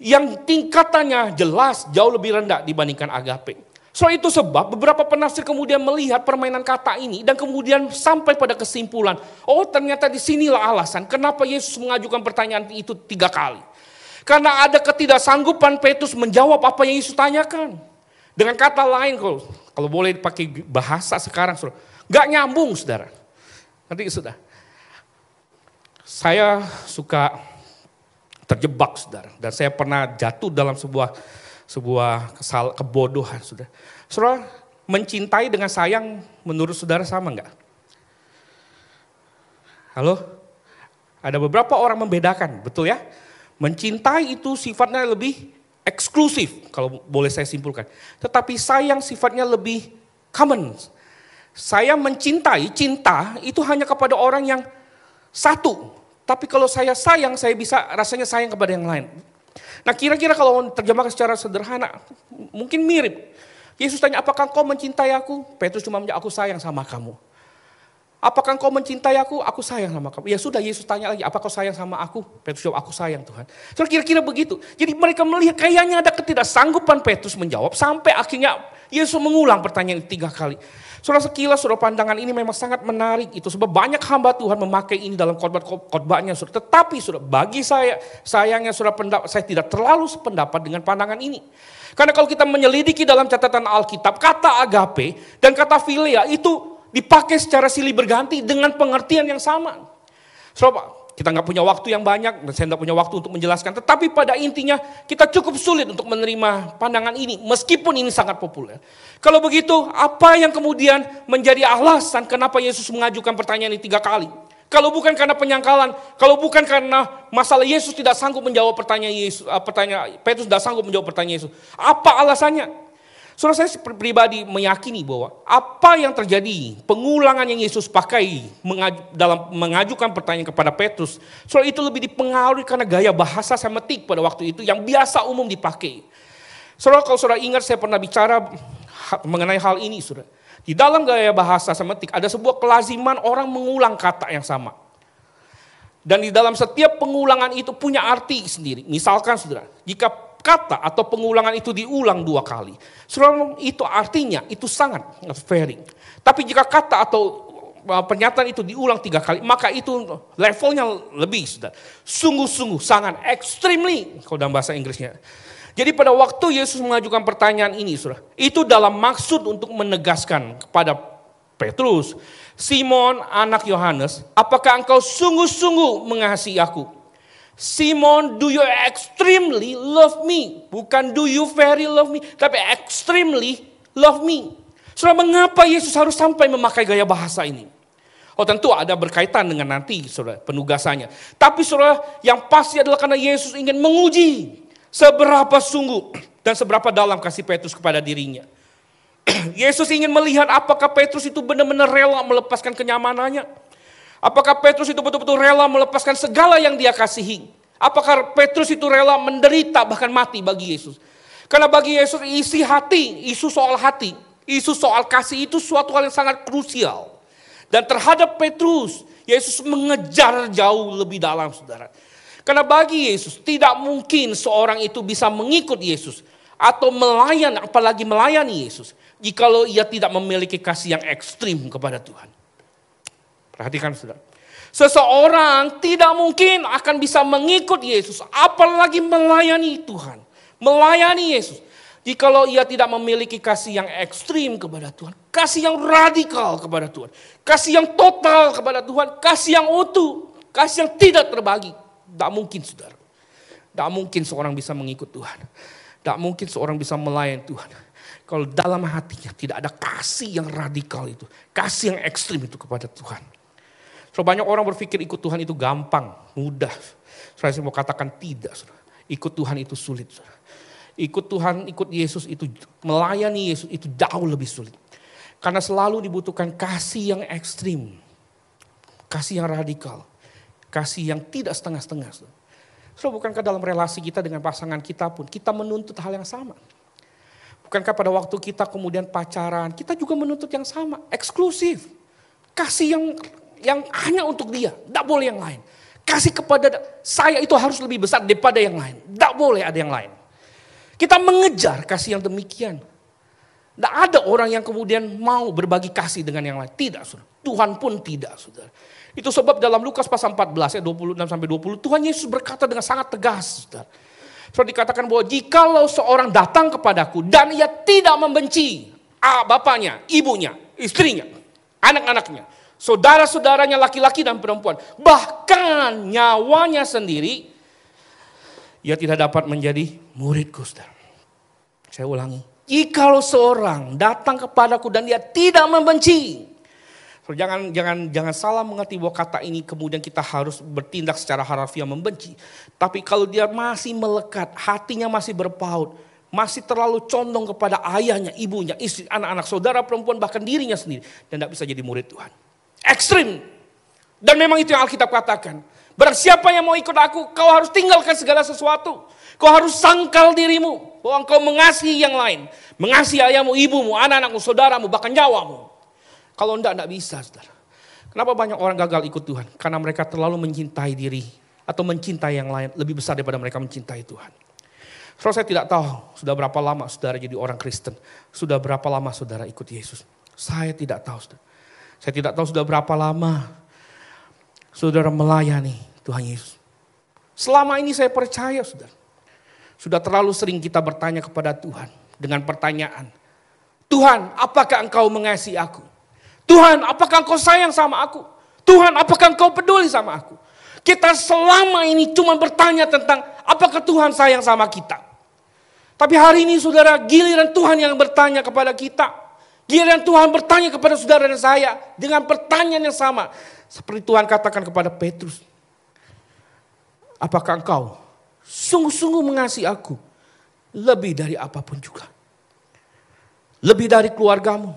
Yang 0.02 0.42
tingkatannya 0.50 1.38
jelas 1.38 1.86
jauh 1.94 2.10
lebih 2.10 2.42
rendah 2.42 2.66
dibandingkan 2.66 3.14
agape. 3.14 3.70
So 3.92 4.08
itu 4.08 4.32
sebab 4.32 4.74
beberapa 4.74 5.04
penafsir 5.04 5.44
kemudian 5.44 5.78
melihat 5.84 6.24
permainan 6.24 6.64
kata 6.64 6.96
ini 6.98 7.28
dan 7.28 7.36
kemudian 7.36 7.92
sampai 7.92 8.40
pada 8.40 8.56
kesimpulan, 8.56 9.20
oh 9.44 9.68
ternyata 9.68 10.08
di 10.08 10.16
sinilah 10.16 10.64
alasan 10.64 11.04
kenapa 11.04 11.44
Yesus 11.44 11.76
mengajukan 11.76 12.24
pertanyaan 12.24 12.72
itu 12.72 12.96
tiga 12.96 13.28
kali. 13.28 13.60
Karena 14.24 14.64
ada 14.64 14.80
ketidaksanggupan 14.80 15.84
Petrus 15.84 16.16
menjawab 16.16 16.62
apa 16.64 16.82
yang 16.88 17.04
Yesus 17.04 17.18
tanyakan. 17.18 17.78
Dengan 18.32 18.56
kata 18.56 18.88
lain, 18.88 19.20
kalau, 19.20 19.44
kalau 19.76 19.90
boleh 19.92 20.16
pakai 20.16 20.48
bahasa 20.64 21.20
sekarang, 21.20 21.60
saudara, 21.60 21.76
gak 22.08 22.26
nyambung 22.32 22.72
saudara. 22.78 23.12
Nanti 23.92 24.08
sudah. 24.08 24.38
Saya 26.08 26.64
suka 26.88 27.36
terjebak 28.52 29.00
saudara. 29.00 29.32
Dan 29.40 29.52
saya 29.56 29.72
pernah 29.72 30.12
jatuh 30.20 30.52
dalam 30.52 30.76
sebuah 30.76 31.16
sebuah 31.72 32.36
kesal, 32.36 32.76
kebodohan 32.76 33.40
saudara. 33.40 33.72
Saudara, 34.12 34.44
mencintai 34.92 35.48
dengan 35.48 35.72
sayang 35.72 36.20
menurut 36.44 36.76
saudara 36.76 37.08
sama 37.08 37.32
enggak? 37.32 37.48
Halo? 39.96 40.20
Ada 41.24 41.40
beberapa 41.40 41.80
orang 41.80 42.04
membedakan, 42.04 42.60
betul 42.60 42.92
ya? 42.92 43.00
Mencintai 43.62 44.36
itu 44.36 44.58
sifatnya 44.60 45.06
lebih 45.06 45.54
eksklusif, 45.86 46.68
kalau 46.74 47.00
boleh 47.08 47.30
saya 47.32 47.48
simpulkan. 47.48 47.88
Tetapi 48.20 48.58
sayang 48.58 49.00
sifatnya 49.00 49.48
lebih 49.48 49.96
common. 50.34 50.76
Saya 51.54 51.94
mencintai, 51.94 52.74
cinta 52.74 53.38
itu 53.46 53.62
hanya 53.64 53.86
kepada 53.86 54.18
orang 54.18 54.44
yang 54.44 54.62
satu. 55.30 56.01
Tapi 56.32 56.48
kalau 56.48 56.64
saya 56.72 56.96
sayang, 56.96 57.36
saya 57.36 57.52
bisa 57.52 57.92
rasanya 57.92 58.24
sayang 58.24 58.56
kepada 58.56 58.72
yang 58.72 58.88
lain. 58.88 59.12
Nah 59.84 59.92
kira-kira 59.92 60.32
kalau 60.32 60.72
terjemahkan 60.72 61.12
secara 61.12 61.36
sederhana, 61.36 62.00
mungkin 62.56 62.88
mirip. 62.88 63.36
Yesus 63.76 64.00
tanya, 64.00 64.24
apakah 64.24 64.48
kau 64.48 64.64
mencintai 64.64 65.12
aku? 65.12 65.44
Petrus 65.60 65.84
cuma 65.84 66.00
menjawab, 66.00 66.24
aku 66.24 66.32
sayang 66.32 66.56
sama 66.56 66.88
kamu. 66.88 67.12
Apakah 68.24 68.56
kau 68.56 68.72
mencintai 68.72 69.20
aku? 69.20 69.44
Aku 69.44 69.60
sayang 69.60 69.92
sama 69.92 70.08
kamu. 70.08 70.32
Ya 70.32 70.40
sudah 70.40 70.64
Yesus 70.64 70.88
tanya 70.88 71.12
lagi, 71.12 71.20
apakah 71.20 71.50
kau 71.50 71.52
sayang 71.52 71.76
sama 71.76 72.00
aku? 72.00 72.24
Petrus 72.48 72.64
jawab, 72.64 72.80
aku 72.80 72.96
sayang 72.96 73.28
Tuhan. 73.28 73.44
So 73.76 73.84
kira-kira 73.84 74.24
begitu. 74.24 74.56
Jadi 74.80 74.96
mereka 74.96 75.28
melihat 75.28 75.60
kayaknya 75.60 76.00
ada 76.00 76.16
ketidaksanggupan 76.16 77.04
Petrus 77.04 77.36
menjawab. 77.36 77.76
Sampai 77.76 78.16
akhirnya 78.16 78.56
Yesus 78.88 79.20
mengulang 79.20 79.60
pertanyaan 79.60 80.00
tiga 80.08 80.32
kali. 80.32 80.56
Saudara 81.02 81.26
sekilas, 81.26 81.58
saudara 81.58 81.82
pandangan 81.82 82.14
ini 82.14 82.30
memang 82.30 82.54
sangat 82.54 82.86
menarik 82.86 83.34
itu. 83.34 83.50
Sebab 83.50 83.66
banyak 83.66 83.98
hamba 84.06 84.38
Tuhan 84.38 84.54
memakai 84.54 85.02
ini 85.02 85.18
dalam 85.18 85.34
khotbah-khotbahnya. 85.34 86.38
Saudara. 86.38 86.62
Tetapi 86.62 87.02
saudara, 87.02 87.26
bagi 87.26 87.66
saya, 87.66 87.98
sayangnya 88.22 88.70
saudara 88.70 88.94
pendapat, 88.94 89.26
saya 89.26 89.42
tidak 89.42 89.74
terlalu 89.74 90.06
sependapat 90.06 90.62
dengan 90.62 90.86
pandangan 90.86 91.18
ini. 91.18 91.42
Karena 91.98 92.14
kalau 92.14 92.30
kita 92.30 92.46
menyelidiki 92.46 93.02
dalam 93.02 93.26
catatan 93.26 93.66
Alkitab, 93.66 94.22
kata 94.22 94.62
agape 94.62 95.42
dan 95.42 95.58
kata 95.58 95.82
filia 95.82 96.24
itu 96.30 96.78
dipakai 96.94 97.42
secara 97.42 97.66
silih 97.66 97.98
berganti 97.98 98.46
dengan 98.46 98.70
pengertian 98.78 99.26
yang 99.26 99.42
sama. 99.42 99.90
So, 100.54 100.70
kita 101.22 101.30
nggak 101.30 101.46
punya 101.46 101.62
waktu 101.62 101.94
yang 101.94 102.02
banyak 102.02 102.50
dan 102.50 102.52
saya 102.58 102.66
nggak 102.74 102.82
punya 102.82 102.98
waktu 102.98 103.14
untuk 103.22 103.30
menjelaskan. 103.30 103.78
Tetapi 103.78 104.10
pada 104.10 104.34
intinya 104.34 104.82
kita 105.06 105.30
cukup 105.30 105.54
sulit 105.54 105.86
untuk 105.86 106.10
menerima 106.10 106.82
pandangan 106.82 107.14
ini 107.14 107.38
meskipun 107.46 107.94
ini 108.02 108.10
sangat 108.10 108.42
populer. 108.42 108.82
Kalau 109.22 109.38
begitu 109.38 109.86
apa 109.94 110.42
yang 110.42 110.50
kemudian 110.50 111.06
menjadi 111.30 111.70
alasan 111.70 112.26
kenapa 112.26 112.58
Yesus 112.58 112.90
mengajukan 112.90 113.38
pertanyaan 113.38 113.78
ini 113.78 113.82
tiga 113.86 114.02
kali? 114.02 114.26
Kalau 114.72 114.90
bukan 114.90 115.14
karena 115.14 115.36
penyangkalan, 115.38 115.94
kalau 116.16 116.40
bukan 116.42 116.64
karena 116.64 117.06
masalah 117.30 117.68
Yesus 117.68 117.94
tidak 117.94 118.16
sanggup 118.18 118.42
menjawab 118.42 118.74
pertanyaan 118.74 119.14
Yesus, 119.14 119.46
eh, 119.46 119.62
pertanyaan 119.62 120.18
Petrus 120.26 120.50
tidak 120.50 120.64
sanggup 120.64 120.88
menjawab 120.88 121.06
pertanyaan 121.06 121.44
Yesus. 121.44 121.52
Apa 121.78 122.18
alasannya? 122.24 122.91
Saudara 123.42 123.58
saya 123.58 123.74
pribadi 123.82 124.46
meyakini 124.46 125.02
bahwa 125.02 125.34
apa 125.50 125.98
yang 125.98 126.14
terjadi, 126.14 126.78
pengulangan 126.86 127.42
yang 127.50 127.58
Yesus 127.58 127.90
pakai 127.90 128.46
dalam 129.18 129.50
mengajukan 129.50 130.14
pertanyaan 130.14 130.46
kepada 130.46 130.70
Petrus, 130.70 131.18
saudara 131.50 131.66
itu 131.66 131.82
lebih 131.82 132.06
dipengaruhi 132.06 132.62
karena 132.62 132.86
gaya 132.86 133.10
bahasa 133.10 133.58
semetik 133.58 134.06
pada 134.06 134.22
waktu 134.22 134.54
itu 134.54 134.62
yang 134.62 134.86
biasa 134.86 135.26
umum 135.26 135.50
dipakai. 135.50 136.06
Saudara 136.78 137.02
kalau 137.02 137.18
saudara 137.18 137.42
ingat 137.42 137.66
saya 137.66 137.82
pernah 137.82 137.98
bicara 137.98 138.46
mengenai 139.26 139.58
hal 139.58 139.82
ini 139.82 140.06
saudara. 140.06 140.30
Di 140.62 140.78
dalam 140.78 141.02
gaya 141.02 141.34
bahasa 141.34 141.74
semetik 141.74 142.14
ada 142.14 142.30
sebuah 142.30 142.62
kelaziman 142.62 143.26
orang 143.26 143.50
mengulang 143.50 143.98
kata 143.98 144.30
yang 144.30 144.46
sama. 144.46 144.78
Dan 146.06 146.22
di 146.22 146.30
dalam 146.30 146.54
setiap 146.54 147.02
pengulangan 147.02 147.58
itu 147.58 147.74
punya 147.74 148.06
arti 148.06 148.46
sendiri. 148.46 148.86
Misalkan 148.86 149.34
saudara, 149.42 149.66
jika 149.82 150.14
kata 150.42 150.82
atau 150.82 151.08
pengulangan 151.08 151.54
itu 151.56 151.72
diulang 151.72 152.26
dua 152.26 152.42
kali. 152.42 152.76
Saudara, 153.08 153.56
itu 153.62 153.86
artinya 153.86 154.44
itu 154.50 154.66
sangat 154.66 155.02
very. 155.48 155.80
Tapi 156.22 156.42
jika 156.44 156.66
kata 156.66 157.06
atau 157.06 157.22
uh, 157.88 158.04
pernyataan 158.06 158.50
itu 158.50 158.62
diulang 158.62 159.02
tiga 159.02 159.22
kali, 159.22 159.42
maka 159.42 159.70
itu 159.74 160.06
levelnya 160.38 160.86
lebih, 161.16 161.46
sudah. 161.48 161.72
Sungguh-sungguh, 162.06 162.82
sangat 162.82 163.22
extremely, 163.26 164.22
kalau 164.26 164.38
dalam 164.38 164.54
bahasa 164.54 164.74
Inggrisnya. 164.78 165.18
Jadi 165.72 165.96
pada 165.96 166.12
waktu 166.12 166.60
Yesus 166.60 166.84
mengajukan 166.84 167.24
pertanyaan 167.24 167.72
ini, 167.74 167.96
saudara, 167.96 168.20
itu 168.36 168.68
dalam 168.68 169.00
maksud 169.00 169.48
untuk 169.48 169.72
menegaskan 169.72 170.60
kepada 170.60 171.00
Petrus, 171.56 172.18
Simon 172.60 173.24
anak 173.32 173.64
Yohanes, 173.66 174.26
apakah 174.36 174.84
engkau 174.84 175.00
sungguh-sungguh 175.00 176.06
mengasihi 176.06 176.60
aku? 176.60 177.01
Simon, 177.62 178.42
do 178.42 178.50
you 178.50 178.66
extremely 178.90 179.78
love 179.78 180.26
me? 180.26 180.66
Bukan 180.74 181.14
do 181.14 181.30
you 181.30 181.46
very 181.54 181.86
love 181.86 182.10
me, 182.10 182.18
tapi 182.34 182.58
extremely 182.58 183.62
love 183.94 184.26
me. 184.26 184.58
Saudara, 184.98 185.22
mengapa 185.22 185.70
Yesus 185.70 185.94
harus 185.94 186.18
sampai 186.18 186.50
memakai 186.50 186.90
gaya 186.90 187.06
bahasa 187.06 187.46
ini? 187.46 187.70
Oh 188.34 188.42
tentu 188.42 188.74
ada 188.74 188.98
berkaitan 188.98 189.46
dengan 189.46 189.78
nanti 189.78 190.10
saudara 190.10 190.42
penugasannya. 190.42 191.06
Tapi 191.38 191.62
saudara 191.62 192.02
yang 192.26 192.50
pasti 192.50 192.82
adalah 192.82 192.98
karena 192.98 193.14
Yesus 193.14 193.54
ingin 193.54 193.78
menguji 193.78 194.58
seberapa 194.90 195.62
sungguh 195.62 196.18
dan 196.42 196.58
seberapa 196.58 196.90
dalam 196.90 197.22
kasih 197.22 197.46
Petrus 197.46 197.78
kepada 197.78 198.02
dirinya. 198.02 198.42
Yesus 199.54 199.86
ingin 199.94 200.10
melihat 200.10 200.50
apakah 200.50 200.90
Petrus 200.90 201.30
itu 201.30 201.46
benar-benar 201.46 201.94
rela 201.94 202.26
melepaskan 202.26 202.74
kenyamanannya. 202.74 203.46
Apakah 204.22 204.62
Petrus 204.62 204.86
itu 204.94 205.02
betul-betul 205.02 205.42
rela 205.42 205.66
melepaskan 205.66 206.14
segala 206.14 206.62
yang 206.62 206.78
dia 206.78 206.94
kasihi? 206.94 207.50
Apakah 207.82 208.38
Petrus 208.38 208.70
itu 208.70 208.86
rela 208.86 209.18
menderita 209.18 209.82
bahkan 209.82 210.14
mati 210.14 210.46
bagi 210.46 210.78
Yesus? 210.78 211.02
Karena 211.50 211.66
bagi 211.66 211.98
Yesus 211.98 212.22
isi 212.24 212.62
hati, 212.62 213.28
isu 213.34 213.50
soal 213.50 213.76
hati, 213.82 214.14
isu 214.46 214.78
soal 214.78 215.10
kasih 215.10 215.50
itu 215.50 215.58
suatu 215.58 215.92
hal 215.98 216.08
yang 216.08 216.14
sangat 216.14 216.46
krusial. 216.46 217.18
Dan 217.68 217.84
terhadap 217.90 218.38
Petrus, 218.38 219.04
Yesus 219.26 219.60
mengejar 219.66 220.48
jauh 220.54 220.96
lebih 220.96 221.20
dalam 221.20 221.52
saudara. 221.52 221.92
Karena 222.48 222.64
bagi 222.64 223.12
Yesus 223.12 223.36
tidak 223.44 223.76
mungkin 223.84 224.34
seorang 224.38 224.80
itu 224.80 225.04
bisa 225.04 225.28
mengikut 225.28 225.78
Yesus 225.78 226.24
atau 226.56 226.94
melayan 226.94 227.58
apalagi 227.58 228.06
melayani 228.08 228.66
Yesus 228.66 228.94
jikalau 229.20 229.68
ia 229.68 229.86
tidak 229.86 230.10
memiliki 230.14 230.58
kasih 230.58 230.98
yang 230.98 231.04
ekstrim 231.06 231.70
kepada 231.70 232.00
Tuhan. 232.00 232.31
Perhatikan 233.62 233.94
saudara. 233.94 234.18
Seseorang 234.74 235.78
tidak 235.78 236.18
mungkin 236.18 236.66
akan 236.66 236.98
bisa 236.98 237.22
mengikut 237.22 237.78
Yesus, 237.86 238.26
apalagi 238.34 238.98
melayani 238.98 239.86
Tuhan. 239.86 240.18
Melayani 240.58 241.38
Yesus. 241.38 241.62
Jikalau 242.02 242.50
ia 242.50 242.66
tidak 242.66 242.90
memiliki 242.90 243.38
kasih 243.38 243.78
yang 243.78 243.86
ekstrim 244.02 244.58
kepada 244.58 244.90
Tuhan. 244.90 245.14
Kasih 245.30 245.70
yang 245.70 245.78
radikal 245.78 246.58
kepada 246.58 246.90
Tuhan. 246.90 247.14
Kasih 247.46 247.78
yang 247.78 247.88
total 247.94 248.50
kepada 248.50 248.82
Tuhan. 248.82 249.22
Kasih 249.22 249.62
yang 249.62 249.70
utuh. 249.70 250.34
Kasih 250.50 250.90
yang 250.90 250.92
tidak 250.98 251.30
terbagi. 251.30 251.70
Tidak 251.70 252.32
mungkin 252.34 252.66
saudara. 252.66 252.98
Tidak 252.98 253.90
mungkin 253.94 254.26
seorang 254.26 254.58
bisa 254.58 254.74
mengikut 254.74 255.14
Tuhan. 255.14 255.46
Tidak 256.02 256.18
mungkin 256.18 256.50
seorang 256.50 256.82
bisa 256.82 256.98
melayani 256.98 257.46
Tuhan. 257.46 257.70
Kalau 258.26 258.50
dalam 258.50 258.82
hatinya 258.90 259.30
tidak 259.38 259.62
ada 259.62 259.70
kasih 259.70 260.42
yang 260.42 260.50
radikal 260.50 261.06
itu. 261.06 261.30
Kasih 261.54 261.94
yang 261.94 262.00
ekstrim 262.02 262.42
itu 262.42 262.58
kepada 262.58 262.90
Tuhan. 262.90 263.22
So 264.12 264.28
banyak 264.28 264.44
orang 264.44 264.68
berpikir 264.68 265.00
ikut 265.00 265.20
Tuhan 265.24 265.40
itu 265.40 265.56
gampang, 265.56 266.12
mudah. 266.36 266.72
Saya 267.40 267.64
mau 267.64 267.72
katakan 267.72 268.12
tidak. 268.20 268.54
Ikut 269.08 269.32
Tuhan 269.32 269.56
itu 269.64 269.76
sulit. 269.76 270.12
Ikut 271.00 271.26
Tuhan, 271.32 271.72
ikut 271.72 271.88
Yesus 271.88 272.28
itu 272.28 272.52
melayani 272.84 273.56
Yesus 273.56 273.72
itu 273.72 273.88
jauh 273.96 274.28
lebih 274.28 274.48
sulit. 274.48 274.76
Karena 275.42 275.64
selalu 275.64 276.04
dibutuhkan 276.06 276.52
kasih 276.54 277.18
yang 277.18 277.22
ekstrim. 277.26 277.98
Kasih 279.08 279.42
yang 279.42 279.48
radikal. 279.50 280.06
Kasih 280.68 281.16
yang 281.16 281.20
tidak 281.32 281.56
setengah-setengah. 281.56 282.12
So, 282.94 283.10
bukankah 283.10 283.42
dalam 283.42 283.64
relasi 283.64 284.04
kita 284.04 284.22
dengan 284.22 284.44
pasangan 284.44 284.78
kita 284.84 285.10
pun, 285.10 285.26
kita 285.26 285.50
menuntut 285.56 285.98
hal 285.98 286.14
yang 286.14 286.28
sama? 286.28 286.54
Bukankah 287.66 287.96
pada 287.96 288.12
waktu 288.12 288.36
kita 288.36 288.68
kemudian 288.68 289.08
pacaran, 289.08 289.72
kita 289.72 289.96
juga 289.96 290.14
menuntut 290.14 290.52
yang 290.52 290.68
sama, 290.68 291.00
eksklusif. 291.08 291.88
Kasih 292.52 293.00
yang 293.00 293.04
yang 293.62 293.86
hanya 294.06 294.26
untuk 294.26 294.50
dia, 294.50 294.74
tidak 294.74 295.06
boleh 295.06 295.26
yang 295.32 295.40
lain. 295.40 295.62
Kasih 296.02 296.34
kepada 296.34 296.68
saya 297.06 297.38
itu 297.40 297.54
harus 297.54 297.78
lebih 297.80 298.04
besar 298.04 298.26
daripada 298.26 298.58
yang 298.58 298.76
lain. 298.76 299.00
Tidak 299.06 299.34
boleh 299.38 299.62
ada 299.62 299.78
yang 299.78 299.94
lain. 299.94 300.10
Kita 300.98 301.22
mengejar 301.22 301.86
kasih 301.86 302.18
yang 302.18 302.24
demikian. 302.26 302.82
Tidak 303.78 303.94
ada 303.94 304.20
orang 304.28 304.52
yang 304.52 304.64
kemudian 304.66 305.18
mau 305.18 305.50
berbagi 305.50 305.90
kasih 305.90 306.22
dengan 306.22 306.44
yang 306.46 306.58
lain. 306.60 306.70
Tidak, 306.74 307.02
saudara. 307.06 307.26
Tuhan 307.42 307.82
pun 307.82 308.02
tidak, 308.06 308.38
saudara. 308.38 308.70
Itu 309.16 309.34
sebab 309.34 309.58
dalam 309.58 309.82
Lukas 309.82 310.06
pasal 310.06 310.38
14 310.38 310.78
ya 310.78 310.82
26 310.84 311.26
sampai 311.28 311.48
20 311.50 311.84
Tuhan 311.84 312.02
Yesus 312.06 312.28
berkata 312.30 312.70
dengan 312.70 312.86
sangat 312.86 313.18
tegas. 313.18 313.66
Saudara. 313.66 313.88
So 314.52 314.68
dikatakan 314.68 315.08
bahwa 315.08 315.24
jikalau 315.24 315.88
seorang 315.88 316.28
datang 316.28 316.68
kepadaku 316.76 317.24
dan 317.24 317.56
ia 317.56 317.72
tidak 317.72 318.20
membenci 318.20 318.92
ah, 319.24 319.48
bapaknya, 319.48 320.04
ibunya, 320.12 320.52
istrinya, 320.76 321.24
anak-anaknya, 321.80 322.44
saudara-saudaranya 322.82 323.78
laki-laki 323.78 324.26
dan 324.26 324.42
perempuan, 324.42 324.82
bahkan 324.98 326.10
nyawanya 326.10 326.82
sendiri, 326.82 327.54
ia 328.82 328.98
tidak 328.98 329.22
dapat 329.22 329.46
menjadi 329.46 329.94
muridku. 330.18 330.66
Saudara. 330.66 330.90
Saya 331.94 332.10
ulangi, 332.10 332.42
jikalau 332.66 333.22
seorang 333.22 333.94
datang 333.94 334.42
kepadaku 334.42 334.90
dan 334.90 335.06
dia 335.06 335.22
tidak 335.22 335.70
membenci 335.70 336.50
So, 337.22 337.38
jangan 337.38 337.70
jangan 337.70 338.10
jangan 338.10 338.34
salah 338.34 338.66
mengerti 338.66 338.98
bahwa 338.98 339.14
kata 339.14 339.40
ini 339.46 339.62
kemudian 339.62 340.02
kita 340.02 340.26
harus 340.26 340.58
bertindak 340.60 341.22
secara 341.22 341.46
harafiah 341.46 341.86
membenci. 341.86 342.34
Tapi 342.82 343.06
kalau 343.06 343.30
dia 343.30 343.46
masih 343.46 343.94
melekat, 343.94 344.52
hatinya 344.58 345.06
masih 345.06 345.38
berpaut, 345.38 346.02
masih 346.28 346.66
terlalu 346.66 347.06
condong 347.06 347.46
kepada 347.46 347.78
ayahnya, 347.94 348.34
ibunya, 348.36 348.74
istri, 348.82 349.06
anak-anak, 349.06 349.46
saudara 349.46 349.80
perempuan, 349.86 350.18
bahkan 350.18 350.42
dirinya 350.42 350.74
sendiri. 350.74 351.06
Dan 351.30 351.40
tidak 351.40 351.54
bisa 351.54 351.64
jadi 351.64 351.80
murid 351.86 352.10
Tuhan. 352.10 352.51
Ekstrim. 352.86 353.42
Dan 354.22 354.36
memang 354.38 354.62
itu 354.62 354.74
yang 354.74 354.86
Alkitab 354.86 355.10
katakan. 355.10 355.62
Barang 355.98 356.18
siapa 356.18 356.50
yang 356.50 356.66
mau 356.66 356.74
ikut 356.78 356.94
aku, 356.94 357.34
kau 357.34 357.50
harus 357.52 357.70
tinggalkan 357.70 358.14
segala 358.18 358.42
sesuatu. 358.42 359.06
Kau 359.38 359.50
harus 359.50 359.78
sangkal 359.78 360.34
dirimu. 360.34 361.02
Bahwa 361.02 361.26
engkau 361.26 361.42
mengasihi 361.42 362.02
yang 362.02 362.14
lain. 362.14 362.46
Mengasihi 362.78 363.22
ayahmu, 363.22 363.58
ibumu, 363.58 363.98
anak-anakmu, 363.98 364.38
saudaramu, 364.38 364.86
bahkan 364.90 365.10
nyawamu. 365.14 365.70
Kalau 366.38 366.58
enggak, 366.58 366.78
enggak 366.78 366.90
bisa 366.90 367.22
saudara. 367.22 367.54
Kenapa 368.12 368.36
banyak 368.36 368.58
orang 368.60 368.76
gagal 368.76 369.08
ikut 369.08 369.24
Tuhan? 369.24 369.48
Karena 369.56 369.78
mereka 369.80 370.04
terlalu 370.04 370.36
mencintai 370.42 370.94
diri 370.98 371.24
atau 371.64 371.86
mencintai 371.88 372.34
yang 372.36 372.52
lain 372.52 372.70
lebih 372.76 373.00
besar 373.00 373.16
daripada 373.16 373.40
mereka 373.40 373.62
mencintai 373.62 374.04
Tuhan. 374.04 374.32
Saudara 375.16 375.38
saya 375.38 375.48
tidak 375.48 375.66
tahu 375.70 376.18
sudah 376.18 376.34
berapa 376.34 376.60
lama 376.60 376.90
saudara 376.90 377.22
jadi 377.22 377.38
orang 377.38 377.56
Kristen. 377.56 377.94
Sudah 378.34 378.58
berapa 378.58 378.84
lama 378.90 379.14
saudara 379.14 379.46
ikut 379.46 379.68
Yesus. 379.70 380.04
Saya 380.34 380.74
tidak 380.74 381.06
tahu 381.06 381.22
saudara. 381.22 381.51
Saya 382.02 382.18
tidak 382.18 382.34
tahu 382.34 382.50
sudah 382.50 382.66
berapa 382.66 382.90
lama 382.98 383.46
saudara 384.74 385.14
melayani 385.14 385.78
Tuhan 386.02 386.26
Yesus. 386.26 386.58
Selama 387.38 387.78
ini 387.78 387.94
saya 387.94 388.10
percaya 388.10 388.66
saudara. 388.66 388.90
Sudah 389.78 390.02
terlalu 390.02 390.34
sering 390.34 390.58
kita 390.58 390.82
bertanya 390.82 391.22
kepada 391.22 391.54
Tuhan 391.54 391.94
dengan 392.18 392.42
pertanyaan. 392.42 393.06
Tuhan 393.86 394.34
apakah 394.34 394.82
engkau 394.82 395.06
mengasihi 395.14 395.62
aku? 395.62 395.86
Tuhan, 396.50 396.82
apakah 396.90 397.22
engkau 397.22 397.38
sayang 397.38 397.70
sama 397.70 398.02
aku? 398.02 398.26
Tuhan, 398.66 398.98
apakah 398.98 399.38
engkau 399.38 399.54
peduli 399.54 399.86
sama 399.86 400.18
aku? 400.18 400.36
Kita 400.82 401.14
selama 401.14 401.86
ini 401.86 402.18
cuma 402.18 402.34
bertanya 402.34 402.90
tentang 402.90 403.22
apakah 403.46 403.78
Tuhan 403.78 404.10
sayang 404.10 404.42
sama 404.42 404.66
kita. 404.66 404.98
Tapi 406.02 406.18
hari 406.18 406.50
ini 406.50 406.58
saudara, 406.58 406.98
giliran 407.06 407.54
Tuhan 407.54 407.78
yang 407.78 407.94
bertanya 407.94 408.42
kepada 408.42 408.74
kita. 408.74 409.21
Giliran 409.70 410.04
Tuhan 410.04 410.30
bertanya 410.32 410.70
kepada 410.70 410.96
saudara 411.00 411.26
dan 411.30 411.40
saya 411.40 411.80
dengan 411.96 412.26
pertanyaan 412.28 412.92
yang 412.92 412.96
sama. 412.96 413.32
Seperti 413.72 414.04
Tuhan 414.04 414.28
katakan 414.28 414.68
kepada 414.68 414.92
Petrus. 414.92 415.40
Apakah 417.22 417.62
engkau 417.62 417.96
sungguh-sungguh 418.42 419.22
mengasihi 419.22 419.70
aku 419.70 419.96
lebih 420.76 421.14
dari 421.14 421.36
apa 421.38 421.62
pun 421.62 421.78
juga? 421.78 422.10
Lebih 423.62 423.88
dari 423.88 424.10
keluargamu, 424.10 424.74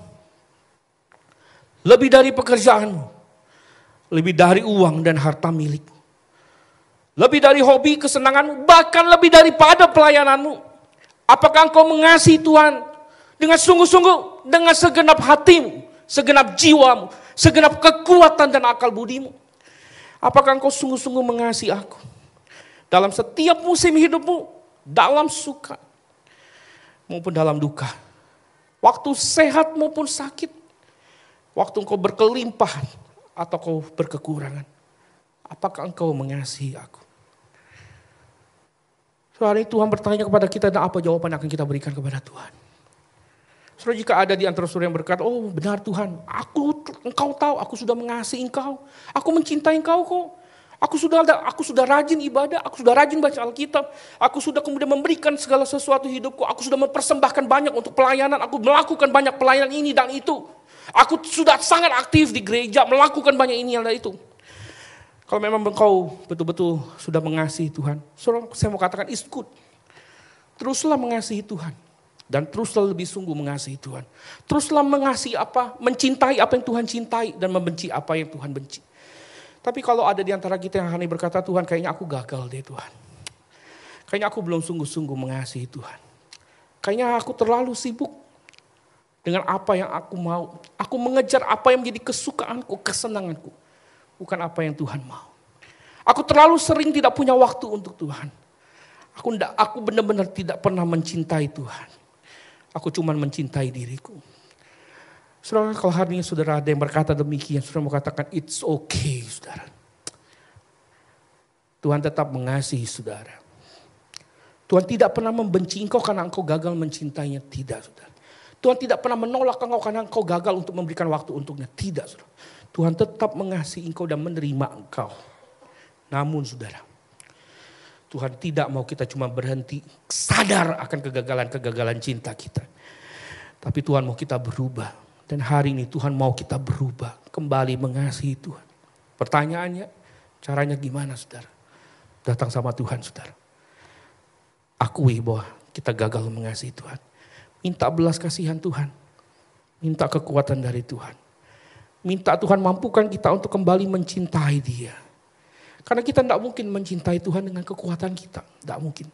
lebih 1.85 2.09
dari 2.09 2.31
pekerjaanmu. 2.33 3.14
Lebih 4.12 4.35
dari 4.37 4.62
uang 4.62 5.03
dan 5.03 5.16
harta 5.18 5.51
milikmu. 5.51 5.97
Lebih 7.14 7.40
dari 7.40 7.61
hobi, 7.64 7.99
kesenanganmu. 7.99 8.62
Bahkan 8.62 9.05
lebih 9.11 9.31
daripada 9.33 9.90
pelayananmu. 9.90 10.55
Apakah 11.25 11.66
engkau 11.70 11.88
mengasihi 11.88 12.38
Tuhan 12.38 12.85
dengan 13.38 13.59
sungguh-sungguh. 13.59 14.34
Dengan 14.44 14.76
segenap 14.76 15.18
hatimu. 15.18 15.83
Segenap 16.04 16.54
jiwamu. 16.54 17.11
Segenap 17.35 17.80
kekuatan 17.80 18.52
dan 18.52 18.62
akal 18.68 18.92
budimu. 18.92 19.33
Apakah 20.20 20.57
engkau 20.57 20.72
sungguh-sungguh 20.72 21.24
mengasihi 21.24 21.72
aku. 21.72 21.98
Dalam 22.92 23.11
setiap 23.11 23.59
musim 23.64 23.96
hidupmu. 23.96 24.46
Dalam 24.85 25.26
suka. 25.33 25.80
Maupun 27.09 27.33
dalam 27.33 27.57
duka. 27.57 27.88
Waktu 28.85 29.16
sehat 29.16 29.72
maupun 29.80 30.04
sakit 30.04 30.64
Waktu 31.54 31.87
engkau 31.87 31.94
berkelimpahan 31.94 32.83
atau 33.38 33.57
kau 33.62 33.78
berkekurangan. 33.94 34.66
Apakah 35.46 35.87
engkau 35.87 36.11
mengasihi 36.11 36.74
aku? 36.74 36.98
Soalnya 39.38 39.66
Tuhan 39.66 39.87
bertanya 39.87 40.26
kepada 40.26 40.46
kita 40.50 40.66
dan 40.70 40.83
apa 40.83 40.98
jawaban 40.98 41.30
yang 41.30 41.38
akan 41.38 41.50
kita 41.50 41.62
berikan 41.62 41.94
kepada 41.94 42.18
Tuhan. 42.18 42.63
Saudara 43.85 44.01
jika 44.01 44.16
ada 44.16 44.33
di 44.33 44.49
antara 44.49 44.64
saudara 44.64 44.88
yang 44.88 44.97
berkata, 44.97 45.20
oh 45.20 45.53
benar 45.53 45.77
Tuhan, 45.77 46.16
aku 46.25 46.88
engkau 47.05 47.37
tahu, 47.37 47.61
aku 47.61 47.77
sudah 47.77 47.92
mengasihi 47.92 48.40
engkau. 48.40 48.81
Aku 49.12 49.29
mencintai 49.29 49.77
engkau 49.77 50.01
kok. 50.09 50.40
Aku 50.81 50.97
sudah 50.97 51.20
aku 51.44 51.61
sudah 51.61 51.85
rajin 51.85 52.16
ibadah, 52.25 52.64
aku 52.64 52.81
sudah 52.81 52.97
rajin 52.97 53.20
baca 53.20 53.44
Alkitab, 53.44 53.85
aku 54.16 54.40
sudah 54.40 54.64
kemudian 54.64 54.88
memberikan 54.88 55.37
segala 55.37 55.68
sesuatu 55.68 56.09
hidupku, 56.09 56.49
aku 56.49 56.64
sudah 56.64 56.81
mempersembahkan 56.81 57.44
banyak 57.44 57.77
untuk 57.77 57.92
pelayanan, 57.92 58.40
aku 58.40 58.57
melakukan 58.57 59.12
banyak 59.12 59.37
pelayanan 59.37 59.68
ini 59.68 59.92
dan 59.92 60.09
itu. 60.09 60.49
Aku 60.97 61.20
sudah 61.20 61.61
sangat 61.61 61.92
aktif 61.92 62.33
di 62.33 62.40
gereja, 62.40 62.88
melakukan 62.88 63.37
banyak 63.37 63.68
ini 63.68 63.77
dan 63.77 63.92
itu. 63.92 64.16
Kalau 65.29 65.40
memang 65.44 65.61
engkau 65.61 66.25
betul-betul 66.25 66.81
sudah 66.97 67.20
mengasihi 67.20 67.68
Tuhan, 67.68 68.01
saya 68.16 68.73
mau 68.73 68.81
katakan 68.81 69.12
it's 69.12 69.29
good. 69.29 69.44
Teruslah 70.57 70.97
mengasihi 70.97 71.44
Tuhan. 71.44 71.84
Dan 72.25 72.49
teruslah 72.49 72.89
lebih 72.89 73.05
sungguh 73.05 73.37
mengasihi 73.37 73.77
Tuhan. 73.77 74.03
Teruslah 74.49 74.81
mengasihi 74.81 75.37
apa, 75.37 75.77
mencintai 75.77 76.41
apa 76.41 76.57
yang 76.57 76.65
Tuhan 76.65 76.85
cintai 76.89 77.29
dan 77.37 77.53
membenci 77.53 77.93
apa 77.93 78.17
yang 78.17 78.33
Tuhan 78.33 78.49
benci. 78.49 78.81
Tapi 79.65 79.81
kalau 79.81 80.05
ada 80.09 80.21
di 80.21 80.33
antara 80.33 80.57
kita 80.61 80.81
yang 80.81 80.93
hanya 80.93 81.09
berkata, 81.09 81.41
Tuhan 81.45 81.65
kayaknya 81.65 81.93
aku 81.93 82.05
gagal 82.05 82.49
deh 82.49 82.65
Tuhan. 82.65 82.91
Kayaknya 84.09 84.29
aku 84.29 84.41
belum 84.45 84.61
sungguh-sungguh 84.61 85.17
mengasihi 85.17 85.69
Tuhan. 85.69 86.01
Kayaknya 86.85 87.17
aku 87.17 87.33
terlalu 87.33 87.73
sibuk 87.73 88.13
dengan 89.25 89.49
apa 89.49 89.73
yang 89.73 89.89
aku 89.89 90.15
mau. 90.21 90.61
Aku 90.77 91.01
mengejar 91.01 91.41
apa 91.49 91.73
yang 91.73 91.81
menjadi 91.81 92.13
kesukaanku, 92.13 92.77
kesenanganku. 92.85 93.49
Bukan 94.21 94.39
apa 94.45 94.61
yang 94.61 94.77
Tuhan 94.77 95.01
mau. 95.09 95.33
Aku 96.05 96.21
terlalu 96.29 96.61
sering 96.61 96.93
tidak 96.93 97.17
punya 97.17 97.33
waktu 97.33 97.65
untuk 97.65 97.97
Tuhan. 97.97 98.29
Aku 99.17 99.33
aku 99.57 99.77
benar-benar 99.81 100.29
tidak 100.29 100.61
pernah 100.61 100.85
mencintai 100.85 101.49
Tuhan. 101.49 102.04
Aku 102.75 102.91
cuma 102.91 103.15
mencintai 103.15 103.71
diriku. 103.71 104.19
Saudara, 105.39 105.71
kalau 105.77 105.95
hari 105.95 106.19
ini 106.19 106.25
saudara 106.27 106.59
ada 106.59 106.67
yang 106.67 106.81
berkata 106.81 107.15
demikian, 107.15 107.63
saudara 107.63 107.85
mau 107.87 107.93
katakan 107.93 108.27
it's 108.35 108.67
okay, 108.67 109.23
saudara. 109.23 109.71
Tuhan 111.85 112.01
tetap 112.01 112.33
mengasihi 112.33 112.89
saudara. 112.89 113.45
Tuhan 114.65 114.89
tidak 114.89 115.13
pernah 115.13 115.29
membenci 115.29 115.85
engkau 115.85 116.01
karena 116.01 116.25
engkau 116.25 116.41
gagal 116.41 116.73
mencintainya. 116.73 117.45
Tidak, 117.45 117.81
saudara. 117.85 118.13
Tuhan 118.57 118.77
tidak 118.81 119.05
pernah 119.05 119.21
menolak 119.21 119.61
engkau 119.61 119.81
karena 119.85 120.01
engkau 120.01 120.25
gagal 120.25 120.65
untuk 120.65 120.73
memberikan 120.73 121.05
waktu 121.13 121.37
untuknya. 121.37 121.69
Tidak, 121.69 122.09
saudara. 122.09 122.33
Tuhan 122.73 122.97
tetap 122.97 123.37
mengasihi 123.37 123.85
engkau 123.85 124.09
dan 124.09 124.25
menerima 124.25 124.67
engkau. 124.73 125.13
Namun, 126.09 126.43
saudara, 126.49 126.81
Tuhan 128.14 128.38
tidak 128.38 128.70
mau 128.70 128.87
kita 128.87 129.11
cuma 129.11 129.27
berhenti 129.27 129.83
sadar 130.07 130.79
akan 130.79 130.98
kegagalan-kegagalan 131.03 131.98
cinta 131.98 132.31
kita. 132.31 132.62
Tapi 133.59 133.83
Tuhan 133.83 134.07
mau 134.07 134.14
kita 134.14 134.38
berubah 134.38 134.94
dan 135.27 135.42
hari 135.42 135.74
ini 135.74 135.90
Tuhan 135.90 136.14
mau 136.14 136.31
kita 136.31 136.55
berubah, 136.62 137.18
kembali 137.35 137.74
mengasihi 137.74 138.38
Tuhan. 138.38 138.66
Pertanyaannya, 139.18 139.90
caranya 140.38 140.79
gimana 140.79 141.18
saudara? 141.18 141.50
Datang 142.22 142.55
sama 142.55 142.70
Tuhan 142.70 143.03
saudara. 143.03 143.35
Akui 144.79 145.18
bahwa 145.18 145.42
kita 145.74 145.90
gagal 145.90 146.31
mengasihi 146.31 146.70
Tuhan. 146.70 147.03
Minta 147.66 147.90
belas 147.90 148.22
kasihan 148.22 148.62
Tuhan. 148.62 148.94
Minta 149.83 150.07
kekuatan 150.07 150.62
dari 150.62 150.87
Tuhan. 150.87 151.18
Minta 152.07 152.38
Tuhan 152.38 152.62
mampukan 152.62 153.11
kita 153.11 153.33
untuk 153.35 153.50
kembali 153.50 153.90
mencintai 153.90 154.62
dia. 154.62 154.94
Karena 155.85 156.01
kita 156.01 156.25
tidak 156.25 156.40
mungkin 156.40 156.73
mencintai 156.73 157.20
Tuhan 157.20 157.53
dengan 157.53 157.61
kekuatan 157.61 158.16
kita. 158.16 158.40
Tidak 158.40 158.79
mungkin. 158.81 159.07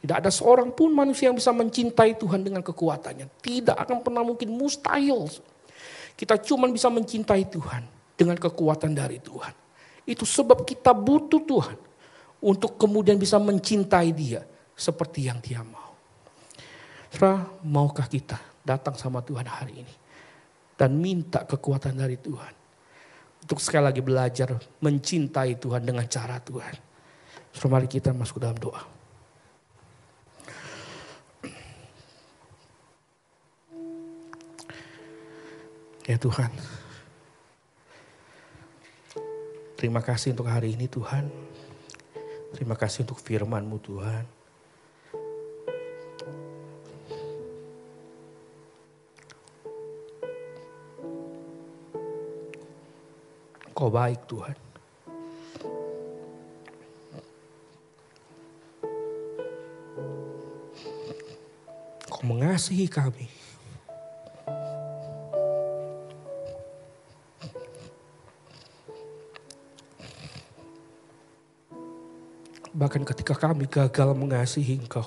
Tidak 0.00 0.16
ada 0.16 0.32
seorang 0.32 0.72
pun 0.72 0.96
manusia 0.96 1.28
yang 1.28 1.36
bisa 1.36 1.52
mencintai 1.52 2.16
Tuhan 2.16 2.40
dengan 2.40 2.64
kekuatannya. 2.64 3.28
Tidak 3.44 3.76
akan 3.76 4.00
pernah 4.00 4.24
mungkin 4.24 4.48
mustahil. 4.56 5.28
Kita 6.16 6.40
cuma 6.40 6.72
bisa 6.72 6.88
mencintai 6.88 7.44
Tuhan 7.52 7.84
dengan 8.16 8.40
kekuatan 8.40 8.96
dari 8.96 9.20
Tuhan. 9.20 9.52
Itu 10.08 10.24
sebab 10.24 10.64
kita 10.64 10.96
butuh 10.96 11.42
Tuhan 11.44 11.78
untuk 12.40 12.80
kemudian 12.80 13.20
bisa 13.20 13.36
mencintai 13.36 14.08
dia 14.16 14.40
seperti 14.72 15.28
yang 15.28 15.36
dia 15.44 15.60
mau. 15.60 15.92
Saudara, 17.12 17.44
maukah 17.60 18.08
kita 18.08 18.40
datang 18.64 18.96
sama 18.96 19.20
Tuhan 19.20 19.44
hari 19.44 19.84
ini 19.84 19.94
dan 20.76 20.96
minta 20.96 21.44
kekuatan 21.44 21.96
dari 21.96 22.20
Tuhan 22.20 22.65
untuk 23.46 23.62
sekali 23.62 23.86
lagi 23.86 24.02
belajar 24.02 24.58
mencintai 24.82 25.54
Tuhan 25.62 25.86
dengan 25.86 26.02
cara 26.10 26.42
Tuhan. 26.42 26.74
So, 27.54 27.70
mari 27.70 27.86
kita 27.86 28.10
masuk 28.10 28.42
dalam 28.42 28.58
doa. 28.58 28.82
Ya 36.06 36.18
Tuhan, 36.18 36.50
terima 39.74 39.98
kasih 40.02 40.34
untuk 40.34 40.46
hari 40.46 40.78
ini 40.78 40.86
Tuhan. 40.86 41.26
Terima 42.54 42.78
kasih 42.78 43.02
untuk 43.06 43.18
firman-Mu 43.22 43.78
Tuhan. 43.82 44.35
Kau 53.76 53.92
baik 53.92 54.24
Tuhan. 54.24 54.56
Kau 62.08 62.24
mengasihi 62.24 62.88
kami. 62.88 63.28
Bahkan 72.72 73.04
ketika 73.04 73.36
kami 73.36 73.68
gagal 73.68 74.16
mengasihi 74.16 74.80
Engkau, 74.80 75.04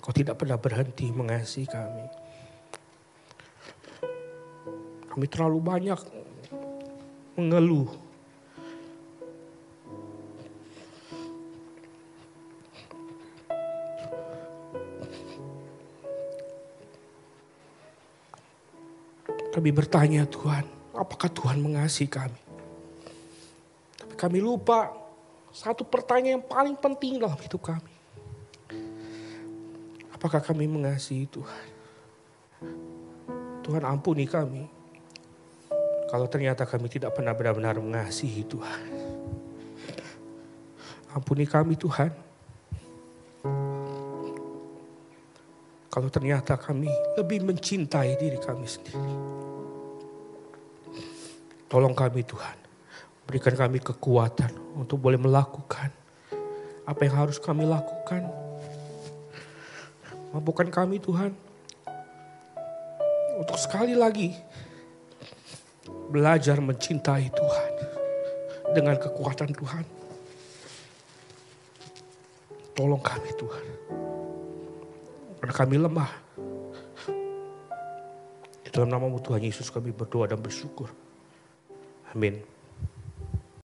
Kau 0.00 0.14
tidak 0.16 0.40
pernah 0.40 0.56
berhenti 0.56 1.12
mengasihi 1.12 1.68
kami. 1.68 2.06
Kami 5.12 5.26
terlalu 5.28 5.58
banyak 5.60 6.25
mengeluh. 7.36 7.88
Kami 19.52 19.72
bertanya 19.72 20.28
Tuhan, 20.28 20.68
apakah 20.92 21.32
Tuhan 21.32 21.56
mengasihi 21.64 22.12
kami? 22.12 22.40
Tapi 23.96 24.14
kami 24.20 24.38
lupa 24.44 24.92
satu 25.48 25.80
pertanyaan 25.80 26.40
yang 26.40 26.44
paling 26.44 26.76
penting 26.76 27.16
dalam 27.16 27.40
hidup 27.40 27.64
kami. 27.64 27.94
Apakah 30.12 30.44
kami 30.44 30.68
mengasihi 30.68 31.24
Tuhan? 31.28 31.66
Tuhan 33.64 33.82
ampuni 33.88 34.28
kami 34.28 34.75
kalau 36.06 36.30
ternyata 36.30 36.62
kami 36.62 36.86
tidak 36.86 37.18
pernah 37.18 37.34
benar-benar 37.34 37.82
mengasihi 37.82 38.46
Tuhan. 38.46 38.82
Ampuni 41.10 41.48
kami 41.48 41.74
Tuhan. 41.74 42.12
Kalau 45.90 46.12
ternyata 46.12 46.60
kami 46.60 46.92
lebih 47.16 47.40
mencintai 47.42 48.20
diri 48.20 48.36
kami 48.36 48.68
sendiri. 48.68 49.14
Tolong 51.66 51.96
kami 51.96 52.22
Tuhan. 52.22 52.56
Berikan 53.26 53.56
kami 53.58 53.82
kekuatan 53.82 54.78
untuk 54.78 55.02
boleh 55.02 55.18
melakukan 55.18 55.90
apa 56.86 57.00
yang 57.02 57.26
harus 57.26 57.42
kami 57.42 57.66
lakukan. 57.66 58.28
Mampukan 60.30 60.70
kami 60.70 61.02
Tuhan. 61.02 61.34
Untuk 63.40 63.58
sekali 63.58 63.98
lagi 63.98 64.36
belajar 66.10 66.58
mencintai 66.62 67.28
Tuhan 67.30 67.72
dengan 68.74 68.96
kekuatan 68.98 69.50
Tuhan. 69.52 69.84
Tolong 72.76 73.00
kami 73.00 73.30
Tuhan. 73.40 73.64
Karena 75.40 75.54
kami 75.54 75.76
lemah. 75.80 76.10
Dalam 78.68 78.92
nama 78.92 79.08
Tuhan 79.16 79.40
Yesus 79.40 79.72
kami 79.72 79.88
berdoa 79.96 80.28
dan 80.28 80.36
bersyukur. 80.36 80.92
Amin. 82.12 82.55